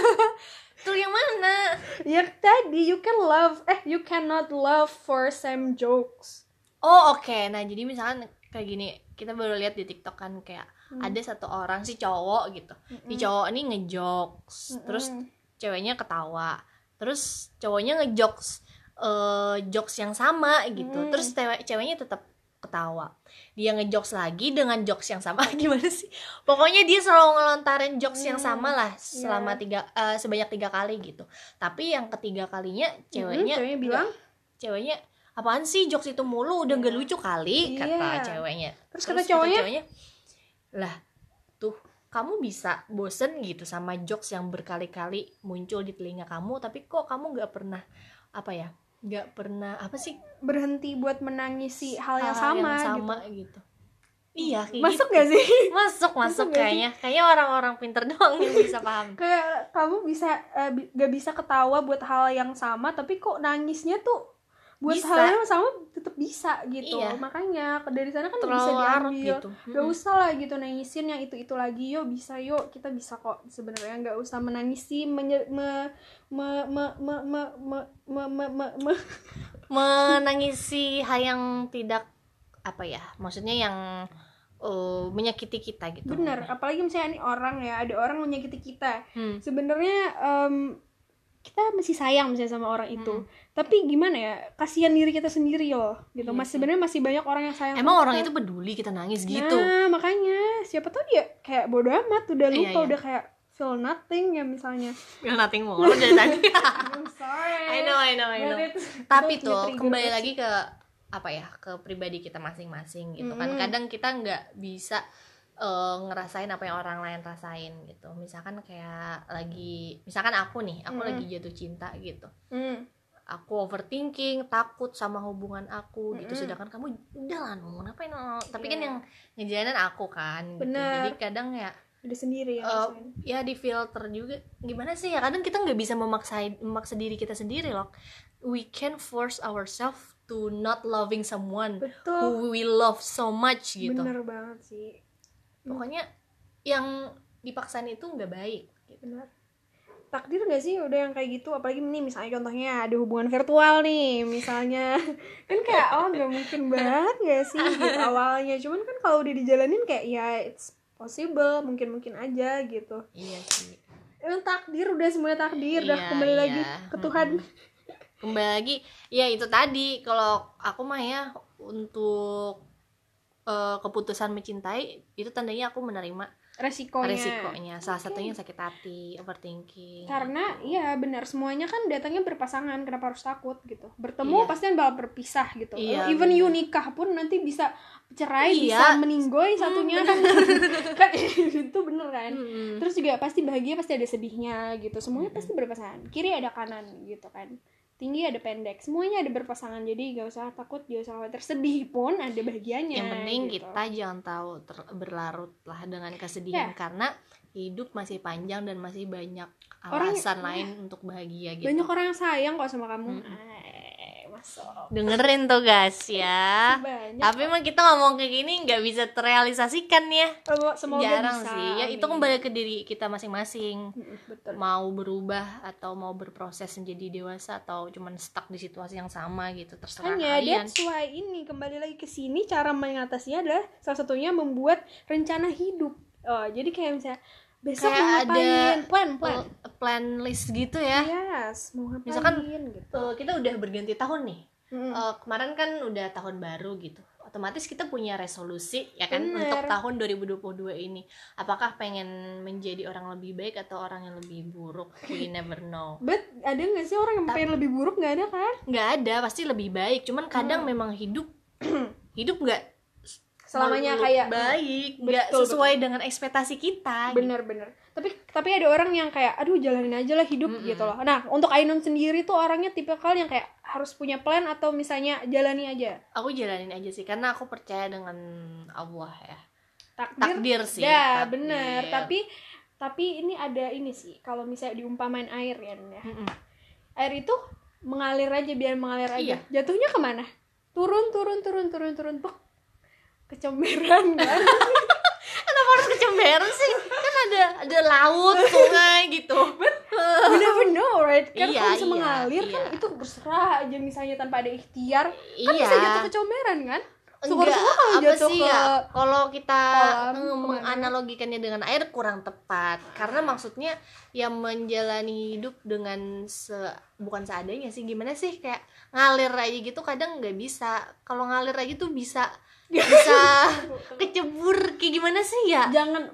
Tuh 0.84 0.96
yang 0.96 1.12
mana? 1.12 1.76
Ya 2.08 2.24
tadi 2.24 2.88
you 2.88 3.04
can 3.04 3.20
love 3.20 3.60
eh 3.68 3.84
you 3.84 4.00
cannot 4.00 4.48
love 4.48 4.88
for 4.88 5.28
same 5.28 5.76
jokes. 5.76 6.48
Oh 6.80 7.12
oke, 7.12 7.36
nah 7.52 7.60
jadi 7.60 7.84
misalkan 7.84 8.24
kayak 8.48 8.64
gini, 8.66 8.86
kita 9.12 9.36
baru 9.36 9.60
lihat 9.60 9.76
di 9.76 9.84
TikTok 9.84 10.16
kan 10.16 10.40
kayak 10.40 10.64
Hmm. 10.90 11.06
ada 11.06 11.22
satu 11.22 11.46
orang 11.46 11.86
si 11.86 11.94
cowok 11.94 12.50
gitu, 12.50 12.74
si 13.06 13.14
cowok 13.14 13.46
ini 13.54 13.62
ngejokes, 13.62 14.82
terus 14.82 15.06
ceweknya 15.54 15.94
ketawa, 15.94 16.58
terus 16.98 17.54
cowoknya 17.62 18.02
ngejokes 18.02 18.66
eh 18.98 19.62
jokes 19.70 19.94
yang 20.02 20.10
sama 20.18 20.66
gitu, 20.66 20.98
Hmm. 20.98 21.14
terus 21.14 21.30
cewek 21.30 21.62
ceweknya 21.62 21.94
tetap 21.94 22.26
ketawa, 22.60 23.16
dia 23.52 23.72
ngejokes 23.72 24.12
lagi 24.12 24.52
dengan 24.52 24.84
jokes 24.84 25.08
yang 25.08 25.18
sama 25.18 25.42
gimana 25.60 25.88
sih? 25.88 26.06
Pokoknya 26.44 26.84
dia 26.84 27.00
selalu 27.00 27.34
ngelontarin 27.34 27.96
jokes 27.96 28.20
yang 28.22 28.36
sama 28.36 28.70
lah 28.70 28.92
selama 28.94 29.56
tiga 29.56 29.88
eh, 29.90 30.16
sebanyak 30.16 30.48
tiga 30.48 30.68
kali 30.68 31.00
gitu, 31.00 31.24
tapi 31.56 31.90
yang 31.90 32.12
ketiga 32.12 32.46
kalinya 32.46 32.86
ceweknya 33.08 33.56
ceweknya 33.56 33.78
bilang? 33.78 34.08
ceweknya 34.56 34.96
apaan 35.32 35.64
sih 35.64 35.88
jokes 35.88 36.06
itu 36.06 36.20
mulu 36.20 36.62
udah 36.62 36.76
gak 36.76 36.92
lucu 36.92 37.16
kali 37.16 37.72
Iya. 37.72 37.80
kata 37.80 38.06
ceweknya 38.28 38.70
Terus 38.92 39.04
kata 39.08 39.20
cowoknya? 39.24 39.82
lah 40.76 40.94
tuh 41.56 41.72
kamu 42.10 42.42
bisa 42.42 42.84
bosen 42.90 43.40
gitu 43.40 43.64
sama 43.64 43.96
jokes 44.02 44.30
yang 44.30 44.50
berkali-kali 44.50 45.32
muncul 45.42 45.80
di 45.80 45.94
telinga 45.94 46.28
kamu 46.28 46.60
tapi 46.60 46.84
kok 46.84 47.08
kamu 47.08 47.32
nggak 47.32 47.50
pernah 47.50 47.80
apa 48.30 48.52
ya 48.52 48.68
nggak 49.00 49.26
pernah 49.32 49.76
apa 49.76 49.96
sih 49.96 50.16
Berhenti 50.40 50.96
buat 50.96 51.20
menangisi 51.20 51.96
hal 51.96 52.16
yang 52.16 52.32
hal 52.32 52.40
sama, 52.56 52.56
yang 52.56 52.68
gitu. 52.72 52.84
sama 52.88 53.16
gitu, 53.28 53.60
iya 54.32 54.60
kayak 54.64 54.80
Masuk 54.80 55.06
gitu. 55.08 55.16
gak 55.20 55.26
sih? 55.28 55.44
masuk 55.78 56.12
masuk 56.16 56.48
sih? 56.48 56.56
kayaknya 56.56 56.88
kayaknya 56.96 57.24
orang-orang 57.26 57.74
pinter 57.76 58.02
doang 58.10 58.40
yang 58.40 58.56
bisa 58.56 58.80
paham 58.80 59.12
Kayak 59.16 59.68
kamu 59.72 59.96
bisa 60.04 60.28
eh, 60.52 60.70
bi- 60.72 60.88
gak 60.92 61.10
bisa 61.12 61.30
ketawa 61.32 61.80
buat 61.80 62.00
hal 62.00 62.32
yang 62.32 62.52
sama 62.56 62.92
tapi 62.92 63.16
kok 63.16 63.36
nangisnya 63.38 64.00
tuh 64.00 64.39
buat 64.80 64.96
Bisa. 64.96 65.12
hal 65.12 65.36
yang 65.36 65.44
sama 65.44 65.68
tetap 65.92 66.16
bisa 66.16 66.64
gitu. 66.66 66.96
Iya. 66.96 67.12
Makanya 67.14 67.84
dari 67.86 68.08
sana 68.08 68.32
kan 68.32 68.40
bisa 68.40 68.48
terlalu 68.48 68.72
larut 68.74 69.12
diambil. 69.12 69.28
gitu 69.36 69.48
Gak 69.70 69.84
usah 69.84 70.14
lah 70.16 70.30
gitu 70.32 70.54
nangisin 70.56 71.06
yang 71.06 71.20
itu 71.20 71.36
itu 71.36 71.52
lagi 71.52 71.86
yuk 71.92 72.08
bisa 72.08 72.40
yuk 72.40 72.72
kita 72.72 72.88
bisa 72.88 73.20
kok 73.20 73.44
sebenarnya 73.46 74.00
nggak 74.00 74.16
usah 74.16 74.40
menangisi 74.40 75.04
menye, 75.04 75.44
me, 75.52 75.92
me, 76.32 76.48
me, 76.66 76.84
me, 76.96 77.14
me, 77.20 77.42
me, 77.60 77.80
me, 78.08 78.24
me, 78.26 78.46
me, 78.48 78.66
me- 78.80 79.04
menangisi 79.76 81.04
hal 81.04 81.20
yang 81.20 81.42
tidak 81.68 82.08
apa 82.60 82.84
ya 82.84 83.00
maksudnya 83.16 83.52
yang 83.52 83.76
eh, 84.60 85.04
menyakiti 85.08 85.60
kita 85.62 85.92
gitu 85.92 86.08
bener 86.08 86.44
apalagi 86.46 86.80
misalnya 86.80 87.16
ini 87.16 87.20
orang 87.20 87.60
ya 87.60 87.80
ada 87.80 87.94
orang 87.96 88.20
menyakiti 88.20 88.60
kita 88.60 89.04
Hmm. 89.12 89.40
sebenarnya 89.40 89.98
em, 90.16 90.54
kita 91.40 91.72
masih 91.72 91.92
sayang 91.92 92.28
misalnya 92.28 92.52
sama 92.52 92.68
orang 92.68 92.88
itu 92.88 93.10
Hmm. 93.10 93.24
tapi 93.52 93.84
gimana 93.84 94.12
ya 94.14 94.34
kasihan 94.54 94.88
diri 94.88 95.08
kita 95.08 95.26
sendiri 95.26 95.68
loh 95.70 95.96
gitu 96.10 96.26
Iya 96.26 96.36
mas 96.36 96.46
sih. 96.46 96.52
sebenarnya 96.54 96.80
masih 96.80 97.00
banyak 97.00 97.24
orang 97.24 97.42
yang 97.44 97.56
sayang 97.56 97.76
emang 97.76 97.96
orang 97.98 98.14
kita. 98.14 98.22
itu 98.22 98.32
peduli 98.34 98.72
kita 98.74 98.90
nangis 98.90 99.24
gitu 99.24 99.56
nah 99.56 99.88
makanya 99.88 100.38
siapa 100.62 100.86
tahu 100.86 101.00
dia 101.06 101.24
kayak 101.40 101.66
bodoh 101.66 101.90
amat 101.90 102.24
udah 102.28 102.48
Iya, 102.48 102.56
lupa 102.56 102.70
iya. 102.74 102.86
udah 102.86 102.98
kayak 102.98 103.24
feel 103.50 103.74
nothing 103.74 104.24
ya 104.32 104.44
misalnya 104.44 104.92
Feel 105.18 105.34
nothing 105.34 105.62
more 105.62 105.80
dari 105.90 106.12
tadi 106.14 106.38
I'm 106.92 107.08
sorry 107.10 107.56
I 107.70 107.78
know 107.82 107.96
I 107.96 108.12
know 108.14 108.28
I 108.28 108.40
know 108.42 108.58
tapi 109.04 109.36
tuh 109.36 109.74
kembali 109.74 110.08
lagi 110.10 110.32
ke 110.34 110.48
apa 111.10 111.28
ya 111.28 111.48
ke 111.56 111.74
pribadi 111.78 112.20
kita 112.20 112.38
masing-masing 112.38 113.16
gitu 113.16 113.32
kan 113.32 113.48
Mm-mm. 113.48 113.58
kadang 113.58 113.84
kita 113.86 114.08
nggak 114.14 114.42
bisa 114.54 115.02
eh, 115.60 115.96
ngerasain 116.02 116.48
apa 116.48 116.64
yang 116.64 116.76
orang 116.76 116.98
lain 116.98 117.20
rasain 117.20 117.72
gitu 117.84 118.08
misalkan 118.14 118.58
kayak 118.60 119.28
lagi 119.28 120.00
misalkan 120.02 120.32
aku 120.32 120.60
nih 120.60 120.80
aku 120.82 120.96
Mm-mm. 120.96 121.08
lagi 121.12 121.24
jatuh 121.28 121.52
cinta 121.52 121.88
gitu 121.96 122.26
Hmm. 122.48 122.88
aku 123.26 123.52
overthinking 123.60 124.48
takut 124.48 124.90
sama 124.92 125.20
hubungan 125.20 125.68
aku 125.68 126.16
gitu 126.16 126.32
Mm-mm. 126.32 126.40
sedangkan 126.40 126.66
kamu 126.66 126.86
udah 127.14 127.38
lah 127.38 127.54
Nun, 127.54 127.84
ngapain 127.84 128.08
Nun?" 128.08 128.42
tapi 128.48 128.66
kan 128.66 128.78
Iya. 128.78 128.86
yang 128.88 128.96
ngejalanin 129.36 129.78
aku 129.78 130.04
kan 130.08 130.42
gitu. 130.50 130.64
Bener. 130.64 130.92
jadi 130.96 131.10
kadang 131.20 131.52
ya 131.52 131.70
ada 132.00 132.16
sendiri 132.16 132.56
ya 132.56 132.64
rasain. 132.64 133.12
ya 133.20 133.38
di 133.40 133.52
filter 133.52 134.04
juga 134.08 134.40
gimana 134.58 134.96
sih 134.96 135.12
ya 135.12 135.20
kadang 135.20 135.44
kita 135.44 135.60
nggak 135.60 135.76
bisa 135.76 135.92
memaksa 135.92 136.40
memaksa 136.58 136.96
diri 136.96 137.14
kita 137.14 137.36
sendiri 137.36 137.70
loh 137.70 137.92
we 138.40 138.64
can 138.66 138.96
force 138.96 139.36
ourselves 139.40 140.00
to 140.24 140.48
not 140.48 140.80
loving 140.82 141.20
someone 141.20 141.76
betul 141.76 142.40
who 142.40 142.48
we 142.48 142.64
love 142.64 142.98
so 142.98 143.28
much 143.28 143.76
gitu 143.76 143.92
bener 143.92 144.24
banget 144.24 144.58
sih 144.64 145.04
pokoknya 145.64 146.02
yang 146.64 147.10
dipaksain 147.40 147.88
itu 147.88 148.04
nggak 148.04 148.30
baik 148.30 148.64
gitu. 148.88 149.04
benar. 149.04 149.28
Takdir 150.10 150.42
gak 150.42 150.58
sih 150.58 150.74
udah 150.82 151.06
yang 151.06 151.12
kayak 151.14 151.38
gitu? 151.38 151.54
Apalagi 151.54 151.78
nih 151.78 152.02
misalnya 152.02 152.34
contohnya 152.34 152.82
ada 152.82 152.98
hubungan 152.98 153.30
virtual 153.30 153.86
nih 153.86 154.26
misalnya. 154.26 154.98
Kan 155.48 155.58
kayak 155.62 155.88
oh 155.94 156.10
nggak 156.10 156.30
mungkin 156.34 156.60
banget 156.66 157.16
gak 157.22 157.44
sih 157.46 157.62
gitu 157.62 158.00
awalnya. 158.10 158.58
Cuman 158.58 158.82
kan 158.82 158.96
kalau 159.06 159.22
udah 159.22 159.30
dijalanin 159.30 159.86
kayak 159.86 160.04
ya 160.10 160.26
it's 160.42 160.74
possible 160.98 161.62
mungkin 161.62 161.94
mungkin 161.94 162.18
aja 162.18 162.66
gitu. 162.66 163.06
Iya 163.14 163.38
sih. 163.46 163.78
Emang 164.18 164.42
takdir 164.42 164.90
udah 164.90 165.08
semuanya 165.14 165.46
takdir. 165.46 165.86
Udah 165.86 165.96
Iya, 165.96 166.08
kembali 166.10 166.34
iya. 166.34 166.40
lagi 166.42 166.60
ke 166.90 166.96
Tuhan. 166.98 167.28
Kembali 168.20 168.48
lagi 168.58 168.76
ya 169.14 169.26
itu 169.30 169.46
tadi. 169.46 170.02
Kalau 170.02 170.42
aku 170.58 170.82
mah 170.82 171.00
ya 171.00 171.22
untuk 171.56 172.66
eh, 173.42 173.76
keputusan 173.78 174.30
mencintai 174.30 174.82
itu 175.14 175.30
tandanya 175.30 175.68
aku 175.68 175.80
menerima 175.80 176.28
resikonya. 176.60 177.08
resikonya 177.08 177.74
salah 177.80 177.96
Oke. 177.96 178.12
satunya 178.12 178.32
sakit 178.32 178.52
hati 178.54 179.00
overthinking. 179.16 180.04
Karena 180.04 180.60
iya 180.60 180.92
benar 180.94 181.24
semuanya 181.24 181.64
kan 181.64 181.88
datangnya 181.88 182.20
berpasangan 182.20 182.84
kenapa 182.84 183.08
harus 183.08 183.24
takut 183.24 183.56
gitu. 183.64 183.88
Bertemu 183.96 184.44
Iya. 184.44 184.46
pasti 184.46 184.64
bakal 184.76 184.94
berpisah 184.98 185.48
gitu. 185.56 185.74
Iya, 185.74 186.12
even 186.12 186.28
benar. 186.28 186.36
you 186.36 186.46
nikah 186.46 186.92
pun 186.92 187.16
nanti 187.16 187.40
bisa 187.40 187.72
cerai 188.12 188.52
Iya. 188.52 188.76
bisa 188.76 188.86
meninggoy 189.00 189.56
satunya. 189.56 190.04
Kan 190.10 190.20
kan 190.92 191.10
itu 191.40 191.78
bener 191.80 192.08
kan? 192.12 192.32
Mm-mm. 192.36 192.76
terus 192.76 192.92
juga 192.92 193.16
pasti 193.16 193.40
bahagia 193.40 193.74
pasti 193.74 193.96
ada 193.96 194.04
sedihnya 194.04 194.76
gitu. 194.76 195.00
Semuanya 195.00 195.32
pasti 195.32 195.56
berpasangan. 195.56 196.12
Kiri 196.12 196.36
ada 196.36 196.52
kanan 196.52 196.84
gitu 197.04 197.32
kan 197.32 197.56
tinggi 198.00 198.24
ada 198.24 198.40
pendek 198.40 198.80
semuanya 198.80 199.20
ada 199.20 199.28
berpasangan 199.28 199.84
jadi 199.84 200.16
gak 200.16 200.26
usah 200.26 200.46
takut 200.50 200.80
gak 200.82 201.04
usah 201.04 201.14
khawatir 201.14 201.40
sedih 201.44 201.84
pun 201.86 202.16
ada 202.16 202.40
bahagianya 202.40 202.96
yang 202.96 203.12
penting 203.12 203.40
gitu. 203.46 203.68
kita 203.68 203.82
jangan 203.92 204.18
tahu 204.20 204.48
berlarut 204.96 205.52
lah 205.62 205.84
dengan 205.84 206.16
kesedihan 206.16 206.72
Ya. 206.72 206.74
karena 206.74 207.12
hidup 207.50 207.92
masih 207.92 208.18
panjang 208.18 208.62
dan 208.62 208.78
masih 208.78 209.04
banyak 209.04 209.46
Orang- 209.84 210.12
alasan 210.12 210.40
lain 210.40 210.66
untuk 210.80 211.02
bahagia 211.02 211.54
gitu 211.54 211.66
banyak 211.66 211.84
orang 211.84 212.04
yang 212.06 212.16
sayang 212.16 212.54
kok 212.56 212.68
sama 212.68 212.86
kamu. 212.86 213.20
Eh, 213.20 213.69
dengerin 214.90 215.46
tuh 215.46 215.60
guys 215.62 215.98
ya. 216.10 216.78
Banyak 216.82 217.20
tapi 217.20 217.40
emang 217.46 217.62
kita 217.62 217.80
ngomong 217.80 218.18
kayak 218.18 218.32
gini 218.32 218.52
nggak 218.66 218.80
bisa 218.82 219.02
terrealisasikan 219.12 220.04
ya. 220.10 220.28
Semoga- 220.76 221.04
jarang 221.04 221.40
bisa, 221.42 221.52
sih. 221.54 221.68
Ya 221.80 221.86
itu 221.88 222.04
kembali 222.04 222.36
ke 222.42 222.50
diri 222.50 222.82
kita 222.82 223.06
masing-masing. 223.06 223.94
Betul. 224.26 224.58
Mau 224.58 224.90
berubah 224.90 225.62
atau 225.62 225.94
mau 225.94 226.12
berproses 226.12 226.70
menjadi 226.78 227.22
dewasa 227.22 227.62
atau 227.62 227.86
cuman 227.92 228.16
stuck 228.16 228.50
di 228.50 228.58
situasi 228.58 228.98
yang 228.98 229.12
sama 229.12 229.52
gitu 229.54 229.76
terserah 229.78 230.16
hanya 230.16 230.40
kalian. 230.40 230.66
that's 230.66 230.78
why 230.82 231.04
ini 231.06 231.46
kembali 231.46 231.76
lagi 231.80 231.96
ke 231.96 232.08
sini 232.08 232.44
cara 232.48 232.74
mengatasinya 232.74 233.44
adalah 233.46 233.64
salah 233.80 233.98
satunya 234.02 234.30
membuat 234.34 234.82
rencana 235.06 235.48
hidup. 235.52 235.94
Oh 236.28 236.46
jadi 236.52 236.68
kayak 236.68 236.92
misalnya 237.00 237.20
besok 237.60 237.88
Kayak 237.88 238.04
mau 238.24 238.32
ada 238.32 238.48
plan 238.84 239.10
plan. 239.16 239.40
plan 239.76 240.04
list 240.18 240.48
gitu 240.48 240.76
ya. 240.76 241.00
Yes 241.02 241.72
mau 241.72 241.88
ngapain 241.88 242.06
Misalkan- 242.06 242.40
gitu. 242.70 242.96
Eh, 242.98 243.12
kita 243.14 243.30
udah 243.34 243.52
berganti 243.56 243.92
tahun 243.94 244.20
nih. 244.24 244.40
Mm-mm. 244.70 244.92
Eh, 244.92 245.14
kemarin 245.18 245.52
kan 245.52 245.70
udah 245.82 246.06
tahun 246.10 246.36
baru 246.38 246.78
gitu. 246.78 247.00
Otomatis 247.20 247.62
kita 247.64 247.86
punya 247.86 248.14
resolusi 248.14 248.90
ya 248.92 249.06
kan 249.06 249.22
Bener. 249.22 249.46
untuk 249.46 249.62
tahun 249.64 249.92
2022 249.96 250.72
ini. 250.74 251.06
Apakah 251.36 251.76
pengen 251.76 252.08
menjadi 252.40 252.86
orang 252.86 253.12
lebih 253.12 253.36
baik 253.36 253.54
atau 253.60 253.78
orang 253.78 254.02
yang 254.04 254.16
lebih 254.16 254.46
buruk? 254.46 254.90
We 255.06 255.28
never 255.30 255.60
know. 255.60 256.00
But 256.00 256.26
ada 256.42 256.58
nggak 256.58 256.84
sih 256.84 256.96
orang 256.96 257.22
yang 257.22 257.26
pengen 257.28 257.50
lebih 257.54 257.70
buruk? 257.70 257.96
Nggak 257.96 258.14
ada 258.14 258.26
kan? 258.26 258.54
nggak 258.64 258.88
ada 258.96 259.14
pasti 259.22 259.42
lebih 259.44 259.68
baik. 259.70 260.02
Cuman 260.02 260.26
kadang 260.26 260.64
Hmm. 260.64 260.70
memang 260.70 260.90
hidup 260.92 261.28
hidup 262.18 262.36
nggak 262.36 262.62
Selamanya 263.50 263.98
melulu 263.98 264.04
kayak 264.06 264.26
baik 264.30 264.90
nggak 265.02 265.26
Betul, 265.26 265.40
sesuai 265.42 265.72
dengan 265.76 266.00
ekspektasi 266.00 266.54
kita 266.54 267.10
gitu. 267.10 267.18
bener-bener. 267.18 267.74
Tapi 267.90 268.14
tapi 268.30 268.48
ada 268.54 268.70
orang 268.70 268.94
yang 268.94 269.10
kayak 269.10 269.34
aduh 269.34 269.58
jalanin 269.58 269.90
aja 269.90 270.14
lah 270.14 270.22
hidup 270.22 270.54
Mm-mm. 270.54 270.70
gitu 270.70 270.86
loh. 270.86 270.94
Nah 271.02 271.26
untuk 271.26 271.50
Ainun 271.50 271.82
sendiri 271.82 272.22
tuh 272.22 272.38
orangnya 272.38 272.70
tipikal 272.70 273.10
yang 273.10 273.26
kayak 273.26 273.50
harus 273.66 273.90
punya 273.92 274.22
plan 274.22 274.46
atau 274.46 274.70
misalnya 274.70 275.18
jalani 275.26 275.66
aja 275.66 275.98
aku 276.10 276.30
jalanin 276.30 276.70
aja 276.70 276.90
sih 276.90 277.02
karena 277.02 277.34
aku 277.34 277.46
percaya 277.46 277.86
dengan 277.86 278.14
Allah 278.70 279.14
ya 279.22 279.38
takdir. 279.94 280.22
takdir 280.22 280.60
sih 280.64 280.82
Ya 280.82 281.26
takdir. 281.26 281.30
bener. 281.34 281.80
Tapi 281.90 282.18
tapi 282.78 283.18
ini 283.18 283.34
ada 283.34 283.66
ini 283.68 283.90
sih 283.90 284.22
kalau 284.22 284.46
misalnya 284.46 284.78
diumpamain 284.78 285.26
air 285.28 285.58
ya, 285.58 285.74
ya. 285.74 286.02
Mm-mm. 286.06 286.26
air 286.96 287.12
itu 287.18 287.34
mengalir 287.82 288.30
aja 288.30 288.52
biar 288.54 288.78
mengalir 288.78 289.10
aja. 289.10 289.18
Iya. 289.18 289.38
Jatuhnya 289.50 289.90
ke 289.90 289.98
mana? 289.98 290.24
Turun 290.70 291.10
turun 291.10 291.42
turun 291.42 291.66
turun 291.68 291.92
turun. 291.98 292.16
Bek. 292.22 292.34
Kecemberan 293.30 294.18
kan? 294.18 294.40
kenapa 295.46 295.68
harus 295.78 295.88
kecemberan 295.94 296.50
sih? 296.50 296.72
Kan 296.90 297.14
ada 297.30 297.44
ada 297.62 297.78
laut 297.86 298.36
sungai 298.50 299.00
gitu. 299.14 299.38
We 300.30 300.36
never 300.36 300.66
know 300.74 301.06
right? 301.06 301.30
Kan 301.30 301.54
Iya, 301.54 301.60
kalau 301.62 301.72
bisa 301.72 301.86
iya, 301.86 301.92
mengalir 301.94 302.44
kan 302.50 302.62
iya. 302.66 302.76
itu 302.76 302.86
berserah 302.90 303.48
aja 303.62 303.76
misalnya 303.78 304.14
tanpa 304.18 304.42
ada 304.42 304.50
ikhtiar. 304.50 305.06
Kan 305.14 305.52
iya. 305.54 305.64
bisa 305.64 305.76
jatuh 305.78 306.00
ke 306.06 306.10
comberan 306.10 306.60
kan 306.66 306.82
Enggak, 307.20 307.52
kalau 307.52 308.00
apa 308.00 308.00
jatuh 308.00 308.30
sih 308.32 308.40
ke 308.40 308.48
ya? 308.48 308.80
Kalau 308.96 309.22
kita 309.28 309.62
kolam, 310.16 310.40
menganalogikannya 310.40 311.36
dengan 311.36 311.60
air 311.68 311.92
kurang 311.92 312.24
tepat. 312.24 312.80
Karena 312.96 313.20
maksudnya 313.20 313.76
yang 314.16 314.40
menjalani 314.40 315.36
hidup 315.36 315.52
dengan 315.60 316.24
se 316.24 316.56
bukan 316.96 317.28
seadanya 317.28 317.68
sih 317.68 317.84
gimana 317.84 318.16
sih? 318.16 318.40
Kayak 318.40 318.64
ngalir 318.96 319.36
aja 319.36 319.58
gitu 319.60 319.80
kadang 319.84 320.24
nggak 320.24 320.32
bisa. 320.32 320.80
Kalau 321.04 321.28
ngalir 321.28 321.52
aja 321.52 321.76
tuh 321.76 321.92
bisa 321.92 322.24
bisa 322.70 323.50
kecebur 324.00 324.78
kayak 324.78 324.92
gimana 324.94 325.20
sih 325.20 325.50
ya? 325.50 325.66
Jangan 325.68 326.06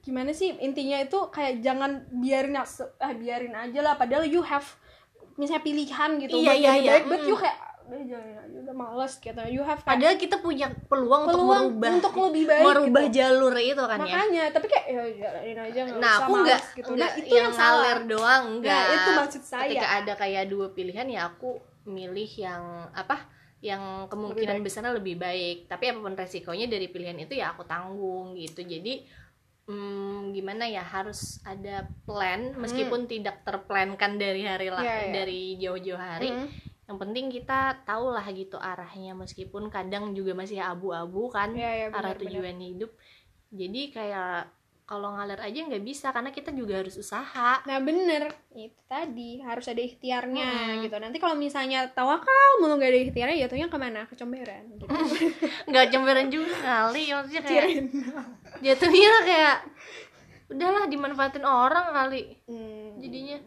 gimana 0.00 0.30
sih 0.30 0.54
intinya 0.62 1.02
itu 1.02 1.18
kayak 1.34 1.60
jangan 1.60 2.06
biarin 2.14 2.54
ah 2.56 3.12
biarin 3.12 3.58
aja 3.58 3.82
lah 3.82 3.98
padahal 3.98 4.22
you 4.22 4.38
have 4.38 4.64
misalnya 5.34 5.66
pilihan 5.66 6.10
gitu 6.22 6.38
Iya, 6.38 6.54
iya, 6.54 6.72
iya, 6.78 6.90
baik 6.94 7.04
but 7.10 7.20
mm. 7.26 7.28
you 7.28 7.36
kayak 7.36 7.58
udah 7.86 8.18
aja 8.42 8.58
udah 8.66 8.74
males 8.74 9.14
gitu. 9.22 9.42
You 9.46 9.62
have 9.62 9.78
kayak 9.82 9.90
padahal 9.94 10.16
kita 10.18 10.36
punya 10.42 10.66
peluang, 10.90 11.22
untuk 11.30 11.38
peluang 11.38 11.64
merubah 11.78 11.90
untuk 11.94 12.14
lebih 12.18 12.44
baik 12.50 12.64
merubah 12.66 13.04
gitu. 13.06 13.14
jalur 13.14 13.54
itu 13.54 13.84
kan 13.86 13.98
ya? 13.98 14.02
Makanya 14.02 14.44
tapi 14.50 14.66
kayak 14.66 14.86
ya 14.90 15.02
jalanin 15.14 15.58
aja 15.62 15.80
nggak 15.86 15.98
nah 16.02 16.14
usah 16.14 16.26
aku 16.26 16.32
nggak 16.42 16.60
gitu. 16.74 16.90
Nah 16.98 17.10
itu 17.14 17.26
yang, 17.30 17.50
yang, 17.50 17.52
salah. 17.54 17.98
doang 18.02 18.42
enggak 18.58 18.82
Nah, 18.82 18.94
itu 18.94 19.10
maksud 19.14 19.42
saya. 19.46 19.62
ketika 19.70 19.86
ada 20.02 20.12
kayak 20.18 20.44
dua 20.50 20.66
pilihan 20.74 21.06
ya 21.06 21.30
aku 21.30 21.62
milih 21.86 22.30
yang 22.34 22.62
apa 22.90 23.35
yang 23.58 24.06
kemungkinan 24.06 24.60
baik. 24.60 24.64
besarnya 24.64 24.92
lebih 24.92 25.16
baik 25.16 25.66
tapi 25.66 25.88
apa 25.88 25.98
pun 25.98 26.12
resikonya 26.12 26.68
dari 26.68 26.86
pilihan 26.86 27.16
itu 27.16 27.34
ya 27.34 27.56
aku 27.56 27.64
tanggung 27.64 28.36
gitu 28.36 28.60
jadi 28.60 29.00
hmm, 29.64 30.30
gimana 30.30 30.68
ya 30.68 30.84
harus 30.84 31.40
ada 31.42 31.88
plan 32.04 32.52
meskipun 32.54 33.08
tidak 33.08 33.42
terplankan 33.42 34.16
dari 34.16 34.44
hari 34.44 34.68
lah 34.68 34.84
Hmm. 34.84 34.88
Iya, 34.88 34.98
iya. 35.02 35.12
dari 35.12 35.40
jauh-jauh 35.56 35.98
hari 35.98 36.30
Mm. 36.30 36.48
yang 36.86 36.98
penting 37.00 37.26
kita 37.32 37.82
tahu 37.82 38.14
lah 38.14 38.26
gitu 38.30 38.60
arahnya 38.60 39.16
meskipun 39.16 39.66
kadang 39.66 40.14
juga 40.14 40.36
masih 40.36 40.62
abu-abu 40.62 41.32
kan 41.32 41.50
Iya, 41.50 41.70
iya, 41.72 41.86
arah 41.90 42.14
benar, 42.14 42.22
tujuan 42.22 42.58
hidup 42.60 42.92
jadi 43.50 43.82
kayak 43.90 44.36
kalau 44.86 45.18
ngalir 45.18 45.42
aja 45.42 45.66
nggak 45.66 45.82
bisa 45.82 46.14
karena 46.14 46.30
kita 46.30 46.54
juga 46.54 46.78
harus 46.78 46.94
usaha 46.94 47.58
Nah 47.66 47.78
bener 47.82 48.30
itu 48.54 48.78
tadi 48.86 49.42
harus 49.42 49.66
ada 49.66 49.82
ikhtiarnya 49.82 50.46
Mm-mm. 50.46 50.82
gitu. 50.86 50.96
Nanti 51.02 51.18
kalau 51.18 51.34
misalnya 51.34 51.90
tawakal 51.90 52.62
mulu 52.62 52.78
gak 52.78 52.94
ada 52.94 53.00
ikhtiarnya 53.10 53.36
jatuhnya 53.44 53.66
ke 53.66 53.78
mana? 53.82 54.06
Kecomberan. 54.06 54.62
Gitu. 54.78 54.86
nggak 55.74 55.86
cemberan 55.90 56.30
juga 56.30 56.54
kali 56.62 57.10
maksudnya 57.10 57.42
kayak 57.42 57.66
jatuhnya 58.62 59.10
kayak 59.26 59.56
udahlah 60.46 60.86
dimanfaatin 60.86 61.42
orang 61.42 61.90
kali 61.90 62.38
Hmm, 62.46 63.02
jadinya 63.02 63.42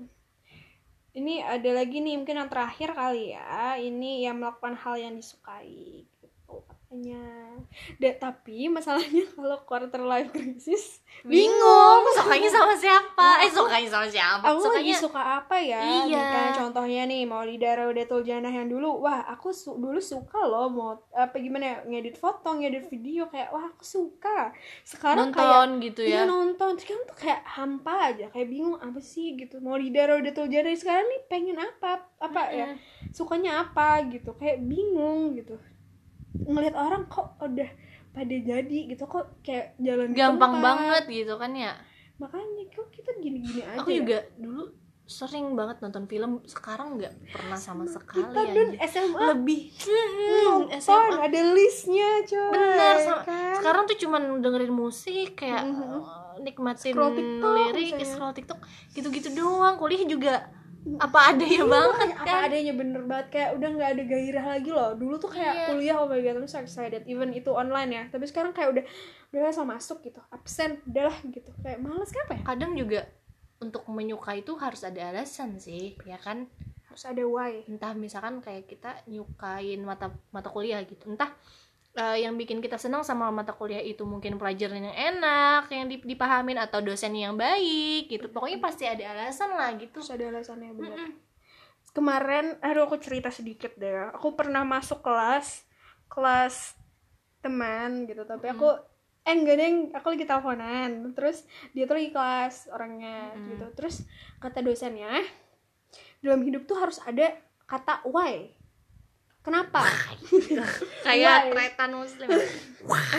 ini 1.16 1.42
ada 1.42 1.72
lagi 1.74 2.04
nih 2.04 2.16
mungkin 2.22 2.38
yang 2.38 2.52
terakhir 2.52 2.94
kali 2.94 3.34
ya. 3.34 3.76
Ini 3.76 4.30
yang 4.30 4.40
melakukan 4.40 4.78
hal 4.78 4.96
yang 5.00 5.14
disukai 5.18 6.06
Da, 8.00 8.10
tapi 8.16 8.72
masalahnya 8.72 9.24
kalau 9.36 9.60
quarter 9.64 10.02
life 10.02 10.32
crisis 10.32 11.04
bingung. 11.22 12.02
sukanya 12.16 12.50
sama 12.50 12.74
siapa? 12.74 13.20
Nah, 13.20 13.38
eh 13.46 13.52
sukanya 13.52 13.90
sama 13.90 14.08
siapa? 14.08 14.46
Aku 14.48 14.60
lagi 14.60 14.64
sukanya 14.64 14.96
suka 14.96 15.22
apa 15.40 15.56
ya? 15.60 15.82
Iya. 16.08 16.24
Kayak 16.24 16.52
contohnya 16.56 17.02
nih 17.06 17.24
mau 17.28 17.44
Lidara 17.44 17.88
Udatul 17.88 18.24
Janah 18.24 18.50
yang 18.50 18.68
dulu 18.68 19.04
wah 19.04 19.22
aku 19.28 19.52
su- 19.52 19.76
dulu 19.76 20.00
suka 20.00 20.40
loh 20.44 20.72
mau 20.72 20.92
apa 21.12 21.36
gimana 21.38 21.66
ya 21.66 21.78
ngedit 21.86 22.16
foto 22.16 22.56
ngedit 22.56 22.88
video 22.88 23.28
kayak 23.28 23.52
wah 23.52 23.68
aku 23.68 23.84
suka. 23.84 24.52
Sekarang 24.84 25.30
kayak 25.30 25.70
nonton 25.70 25.70
gitu 25.84 26.02
Iya 26.04 26.24
ya? 26.24 26.30
nonton. 26.30 26.80
Sekarang 26.80 27.04
tuh 27.06 27.18
kayak 27.18 27.42
hampa 27.46 27.96
aja 28.16 28.26
kayak 28.32 28.48
bingung 28.48 28.78
apa 28.80 29.00
sih 29.00 29.36
gitu 29.36 29.60
mau 29.60 29.76
Lidara 29.76 30.16
Udatul 30.16 30.48
Janah 30.48 30.74
sekarang 30.74 31.06
nih 31.06 31.22
pengen 31.28 31.58
apa 31.60 32.08
apa 32.18 32.42
ya? 32.50 32.68
Sukanya 33.12 33.64
apa 33.64 34.04
gitu 34.08 34.32
kayak 34.36 34.64
bingung 34.64 35.36
gitu 35.36 35.60
ngelihat 36.32 36.76
orang 36.76 37.06
kok 37.06 37.38
udah 37.38 37.70
pada 38.10 38.36
jadi 38.36 38.80
gitu 38.88 39.06
kok 39.06 39.38
kayak 39.40 39.78
jalan 39.78 40.12
gampang 40.12 40.54
tempat. 40.54 40.66
banget 40.66 41.04
gitu 41.08 41.34
kan 41.36 41.52
ya 41.52 41.74
makanya 42.16 42.64
kok 42.68 42.88
kita 42.90 43.12
gini-gini 43.16 43.62
aja 43.62 43.80
aku 43.80 43.90
ya? 43.90 43.98
juga 43.98 44.18
dulu 44.36 44.64
sering 45.06 45.54
banget 45.54 45.78
nonton 45.80 46.06
film 46.06 46.38
sekarang 46.44 46.96
nggak 46.96 47.14
pernah 47.28 47.58
sama 47.58 47.82
sekali 47.84 48.22
kita 48.24 48.42
dun 48.48 48.70
aja 48.72 48.86
SMA 48.88 49.20
lebih 49.28 49.62
nonton 50.44 50.70
SMA 50.76 51.18
ada 51.20 51.42
listnya 51.50 52.10
coy 52.24 52.50
bener 52.52 52.96
sama- 53.00 53.26
kan? 53.26 53.54
sekarang 53.56 53.84
tuh 53.86 53.98
cuman 53.98 54.22
dengerin 54.38 54.70
musik 54.72 55.34
kayak 55.36 55.66
Mhm. 55.66 55.82
eh, 55.82 56.02
nikmatin 56.42 56.94
Scroll 56.94 57.14
TikTok 57.14 57.52
lirik 57.52 57.74
misalnya. 57.92 58.06
scroll 58.08 58.34
tiktok 58.34 58.60
gitu-gitu 58.92 59.30
doang 59.34 59.76
kuliah 59.76 60.04
juga 60.04 60.34
apa 60.98 61.20
adanya 61.30 61.60
Iya, 61.60 61.66
banget 61.66 61.94
kayak 61.94 62.16
apa 62.16 62.26
kan? 62.26 62.48
adanya 62.48 62.74
bener 62.74 63.02
banget 63.04 63.28
kayak 63.30 63.50
udah 63.54 63.70
nggak 63.70 63.90
ada 63.90 64.04
gairah 64.06 64.46
lagi 64.48 64.70
loh. 64.70 64.92
Dulu 64.96 65.16
tuh 65.18 65.32
kayak 65.32 65.54
Iya. 65.54 65.66
kuliah 65.68 65.96
oh 65.98 66.08
my 66.08 66.20
god 66.20 66.36
I'm 66.36 66.48
so 66.48 66.58
excited. 66.58 67.02
Even 67.06 67.30
itu 67.32 67.52
online 67.52 67.92
ya. 67.92 68.04
Tapi 68.08 68.26
sekarang 68.26 68.52
kayak 68.52 68.70
udah 68.72 68.84
udah 69.30 69.40
asal 69.46 69.64
masuk 69.64 70.00
gitu. 70.02 70.20
Absen 70.30 70.80
udahlah 70.84 71.18
gitu. 71.26 71.52
Kayak 71.60 71.80
males 71.80 72.10
kenapa 72.10 72.34
ya? 72.34 72.42
Kadang 72.44 72.72
juga 72.74 73.02
untuk 73.60 73.84
menyukai 73.86 74.40
itu 74.40 74.56
harus 74.56 74.82
ada 74.82 75.02
alasan 75.06 75.60
sih 75.60 76.00
ya 76.04 76.16
kan? 76.16 76.48
Harus 76.86 77.04
ada 77.04 77.22
why. 77.22 77.68
Entah 77.68 77.92
misalkan 77.94 78.40
kayak 78.40 78.66
kita 78.66 79.04
nyukain 79.06 79.84
mata 79.84 80.10
mata 80.32 80.48
kuliah 80.48 80.80
gitu. 80.82 81.06
Entah 81.06 81.36
eh, 82.00 82.24
yang 82.24 82.40
bikin 82.40 82.64
kita 82.64 82.80
senang 82.80 83.04
sama 83.04 83.28
mata 83.28 83.52
kuliah 83.52 83.84
itu 83.84 84.08
mungkin 84.08 84.40
pelajaran 84.40 84.88
yang 84.88 84.96
enak 84.96 85.68
yang 85.68 85.86
dip- 85.92 86.08
dipahamin 86.08 86.56
atau 86.56 86.80
dosen 86.80 87.12
yang 87.12 87.36
baik 87.36 88.08
gitu. 88.08 88.32
Pokoknya 88.32 88.64
pasti 88.64 88.88
ada 88.88 89.04
alasan 89.12 89.52
lah 89.52 89.76
gitu. 89.76 90.00
Terus 90.00 90.16
ada 90.16 90.26
alasannya 90.32 90.72
benar. 90.72 91.12
Kemarin 91.92 92.56
aduh 92.64 92.88
aku 92.88 92.96
cerita 93.04 93.28
sedikit 93.28 93.76
deh. 93.76 94.16
Aku 94.16 94.40
pernah 94.40 94.64
masuk 94.64 95.04
kelas 95.04 95.68
kelas 96.08 96.80
teman 97.44 98.08
gitu. 98.08 98.24
Tapi 98.24 98.48
aku 98.48 98.70
eh 99.28 99.36
enggak 99.36 99.56
deh 99.60 99.70
aku 99.92 100.08
lagi 100.16 100.24
teleponan. 100.24 101.12
Terus 101.12 101.44
dia 101.76 101.84
tuh 101.84 102.00
lagi 102.00 102.16
kelas 102.16 102.72
orangnya 102.72 103.36
gitu. 103.52 103.66
Terus 103.76 104.08
kata 104.40 104.64
dosennya 104.64 105.12
dalam 106.24 106.44
hidup 106.48 106.64
tuh 106.64 106.80
harus 106.80 107.00
ada 107.04 107.36
kata 107.68 108.04
why 108.08 108.59
kenapa? 109.50 109.82
Kayak 111.06 111.50
tretan 111.50 111.92
muslim. 111.98 112.30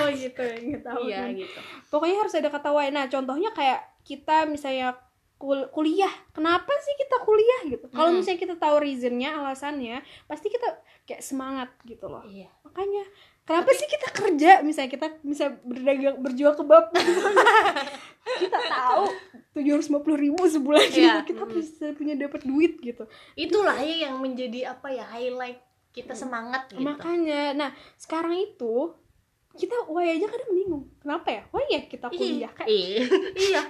Oh 0.01 0.09
gitu 0.09 0.41
nggak 0.41 0.83
tahu 0.83 1.07
iya 1.07 1.29
kan. 1.29 1.37
gitu. 1.37 1.61
Pokoknya 1.93 2.17
harus 2.25 2.35
ada 2.35 2.49
kata 2.49 2.73
why. 2.73 2.89
Nah 2.89 3.07
contohnya 3.07 3.53
kayak 3.53 3.83
kita 4.03 4.49
misalnya 4.49 4.97
kul- 5.37 5.69
kuliah. 5.69 6.11
Kenapa 6.33 6.73
sih 6.81 6.97
kita 6.97 7.21
kuliah 7.23 7.61
gitu? 7.69 7.87
Kalau 7.93 8.09
Hmm. 8.11 8.19
misalnya 8.19 8.41
kita 8.41 8.57
tahu 8.57 8.77
reasonnya 8.81 9.31
alasannya 9.37 10.01
pasti 10.25 10.49
kita 10.49 10.81
kayak 11.05 11.23
semangat 11.23 11.71
gitu 11.85 12.09
loh. 12.09 12.25
Iya. 12.25 12.49
Makanya 12.65 13.05
kenapa 13.45 13.71
sih 13.77 13.87
kita 13.87 14.09
kerja? 14.17 14.51
Misalnya 14.65 14.91
kita 14.91 15.07
bisa 15.23 15.53
berdagang 15.61 16.17
berjual 16.25 16.57
kebab 16.57 16.85
kita 18.43 18.59
tahu 18.69 19.05
tujuh 19.57 19.77
ratus 19.77 19.91
ribu 20.17 20.41
sebulan 20.47 20.87
gitu 20.89 21.19
kita 21.35 21.45
mm. 21.45 21.53
bisa 21.53 21.85
punya 21.95 22.15
dapat 22.17 22.47
duit 22.49 22.81
gitu. 22.81 23.05
Itulah 23.37 23.77
ya 23.83 24.09
yang 24.09 24.19
menjadi 24.19 24.73
apa 24.73 24.89
ya 24.89 25.05
highlight 25.05 25.61
kita 25.91 26.15
semangat 26.15 26.71
gitu. 26.71 26.83
Makanya 26.83 27.55
nah 27.55 27.71
sekarang 27.99 28.35
itu 28.39 28.95
kita 29.59 29.75
why 29.91 30.07
aja 30.15 30.31
kadang 30.31 30.51
bingung. 30.55 30.85
Kenapa 31.03 31.29
ya? 31.29 31.43
Why 31.51 31.67
ya 31.67 31.81
kita 31.91 32.07
kuliah? 32.09 32.53
Kayak 32.55 32.71
iya. 33.51 33.63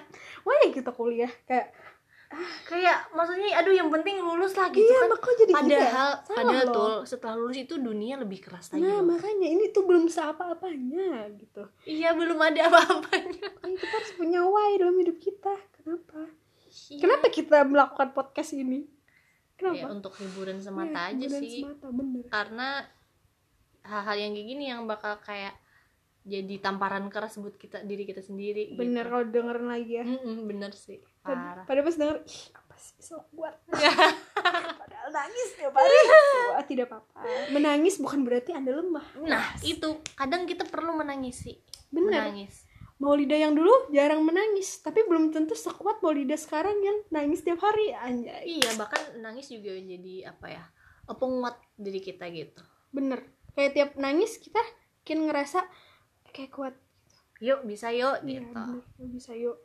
Why 0.44 0.68
ya 0.68 0.70
kita 0.76 0.90
kuliah? 0.92 1.32
Kayak 1.48 1.72
kayak 2.62 3.10
maksudnya 3.10 3.58
aduh 3.58 3.74
yang 3.74 3.90
penting 3.90 4.22
lulus 4.22 4.54
lah 4.54 4.70
gitu 4.70 4.86
iya 4.86 5.02
kan. 5.10 5.34
jadi 5.34 5.50
gitu 5.50 5.50
ya. 5.50 5.58
padahal 5.58 6.10
Salah 6.22 6.38
padahal 6.38 6.66
loh. 6.70 6.74
tuh 6.78 6.94
setelah 7.02 7.34
lulus 7.34 7.58
itu 7.58 7.74
dunia 7.74 8.14
lebih 8.22 8.38
keras 8.38 8.70
lagi 8.70 8.86
nah 8.86 9.02
loh. 9.02 9.18
makanya 9.18 9.48
ini 9.50 9.74
tuh 9.74 9.82
belum 9.82 10.06
seapa-apanya 10.06 11.26
gitu. 11.34 11.66
Iya 11.90 12.14
belum 12.14 12.38
ada 12.38 12.70
apa-apanya. 12.70 13.50
Kan 13.66 13.70
kita 13.74 13.94
harus 13.98 14.12
punya 14.14 14.46
why 14.46 14.78
dalam 14.78 14.94
hidup 15.02 15.18
kita. 15.18 15.58
Kenapa? 15.74 16.30
Iya. 16.70 17.02
kenapa 17.02 17.26
kita 17.34 17.66
melakukan 17.66 18.14
podcast 18.14 18.54
ini 18.54 18.86
ya 19.62 19.68
kenapa 19.76 19.86
untuk 19.92 20.14
hiburan 20.16 20.58
semata 20.58 21.00
Ya, 21.02 21.08
aja 21.10 21.26
hiburan 21.26 21.42
sih. 21.42 21.60
semata 21.60 21.86
bener. 21.88 22.22
Karena 22.26 22.68
hal-hal 23.82 24.16
yang 24.18 24.32
kayak 24.32 24.48
gini 24.48 24.64
yang 24.66 24.82
bakal 24.84 25.16
kayak 25.20 25.54
jadi 26.20 26.54
tamparan 26.58 27.08
keras 27.08 27.36
buat 27.36 27.56
kita 27.56 27.80
diri 27.82 28.04
kita 28.04 28.20
sendiri 28.20 28.76
bener 28.76 29.02
gitu. 29.02 29.10
kalau 29.10 29.24
dengerin 29.26 29.66
lagi 29.66 29.92
ya. 29.94 30.04
Mm-mm, 30.04 30.44
bener 30.46 30.72
sih. 30.72 31.00
Parah. 31.20 31.64
pada 31.64 31.80
pas 31.80 31.92
denger 31.92 32.16
ih 32.22 32.44
apa 32.54 32.74
sih 32.74 32.96
sok 32.98 33.24
kuat 33.30 33.54
padahal 34.80 35.08
nangis 35.10 35.48
tiap 35.54 35.72
hari. 35.72 35.98
Wah, 36.50 36.64
tidak 36.64 36.86
apa-apa. 36.88 37.20
Menangis 37.50 37.96
bukan 37.96 38.20
berarti 38.22 38.52
anda 38.52 38.72
lemah. 38.72 39.04
Nah 39.18 39.52
itu. 39.60 40.00
Kadang 40.12 40.44
kita 40.44 40.64
perlu 40.64 40.92
menangis 40.94 41.40
sih 41.40 41.56
bener. 41.88 42.32
Menangis 42.32 42.64
Maulida 43.00 43.32
yang 43.32 43.56
dulu 43.56 43.88
jarang 43.90 44.20
menangis 44.22 44.84
tapi 44.84 45.02
belum 45.08 45.32
tentu 45.32 45.56
sekuat 45.56 46.04
Maulida 46.04 46.36
sekarang 46.36 46.76
yang 46.84 46.98
nangis 47.08 47.40
tiap 47.40 47.64
hari 47.64 47.96
anjay. 47.96 48.60
Iya 48.60 48.76
bahkan 48.76 49.00
nangis 49.24 49.48
juga 49.48 49.72
jadi 49.72 50.28
apa 50.30 50.46
ya 50.52 50.64
penguat 51.10 51.56
diri 51.80 51.98
kita 52.04 52.28
gitu. 52.30 52.60
Bener 52.92 53.24
kayak 53.56 53.72
tiap 53.72 53.90
nangis 53.96 54.36
kita 54.38 54.60
makin 55.00 55.26
ngerasa 55.26 55.64
kayak 56.30 56.52
kuat 56.54 56.74
yuk 57.42 57.64
bisa 57.66 57.90
yuk 57.90 58.20
Iya, 58.22 58.44
gitu. 58.46 58.52
bener. 58.52 58.84
Yuk, 59.00 59.08
bisa 59.10 59.32
yuk 59.34 59.58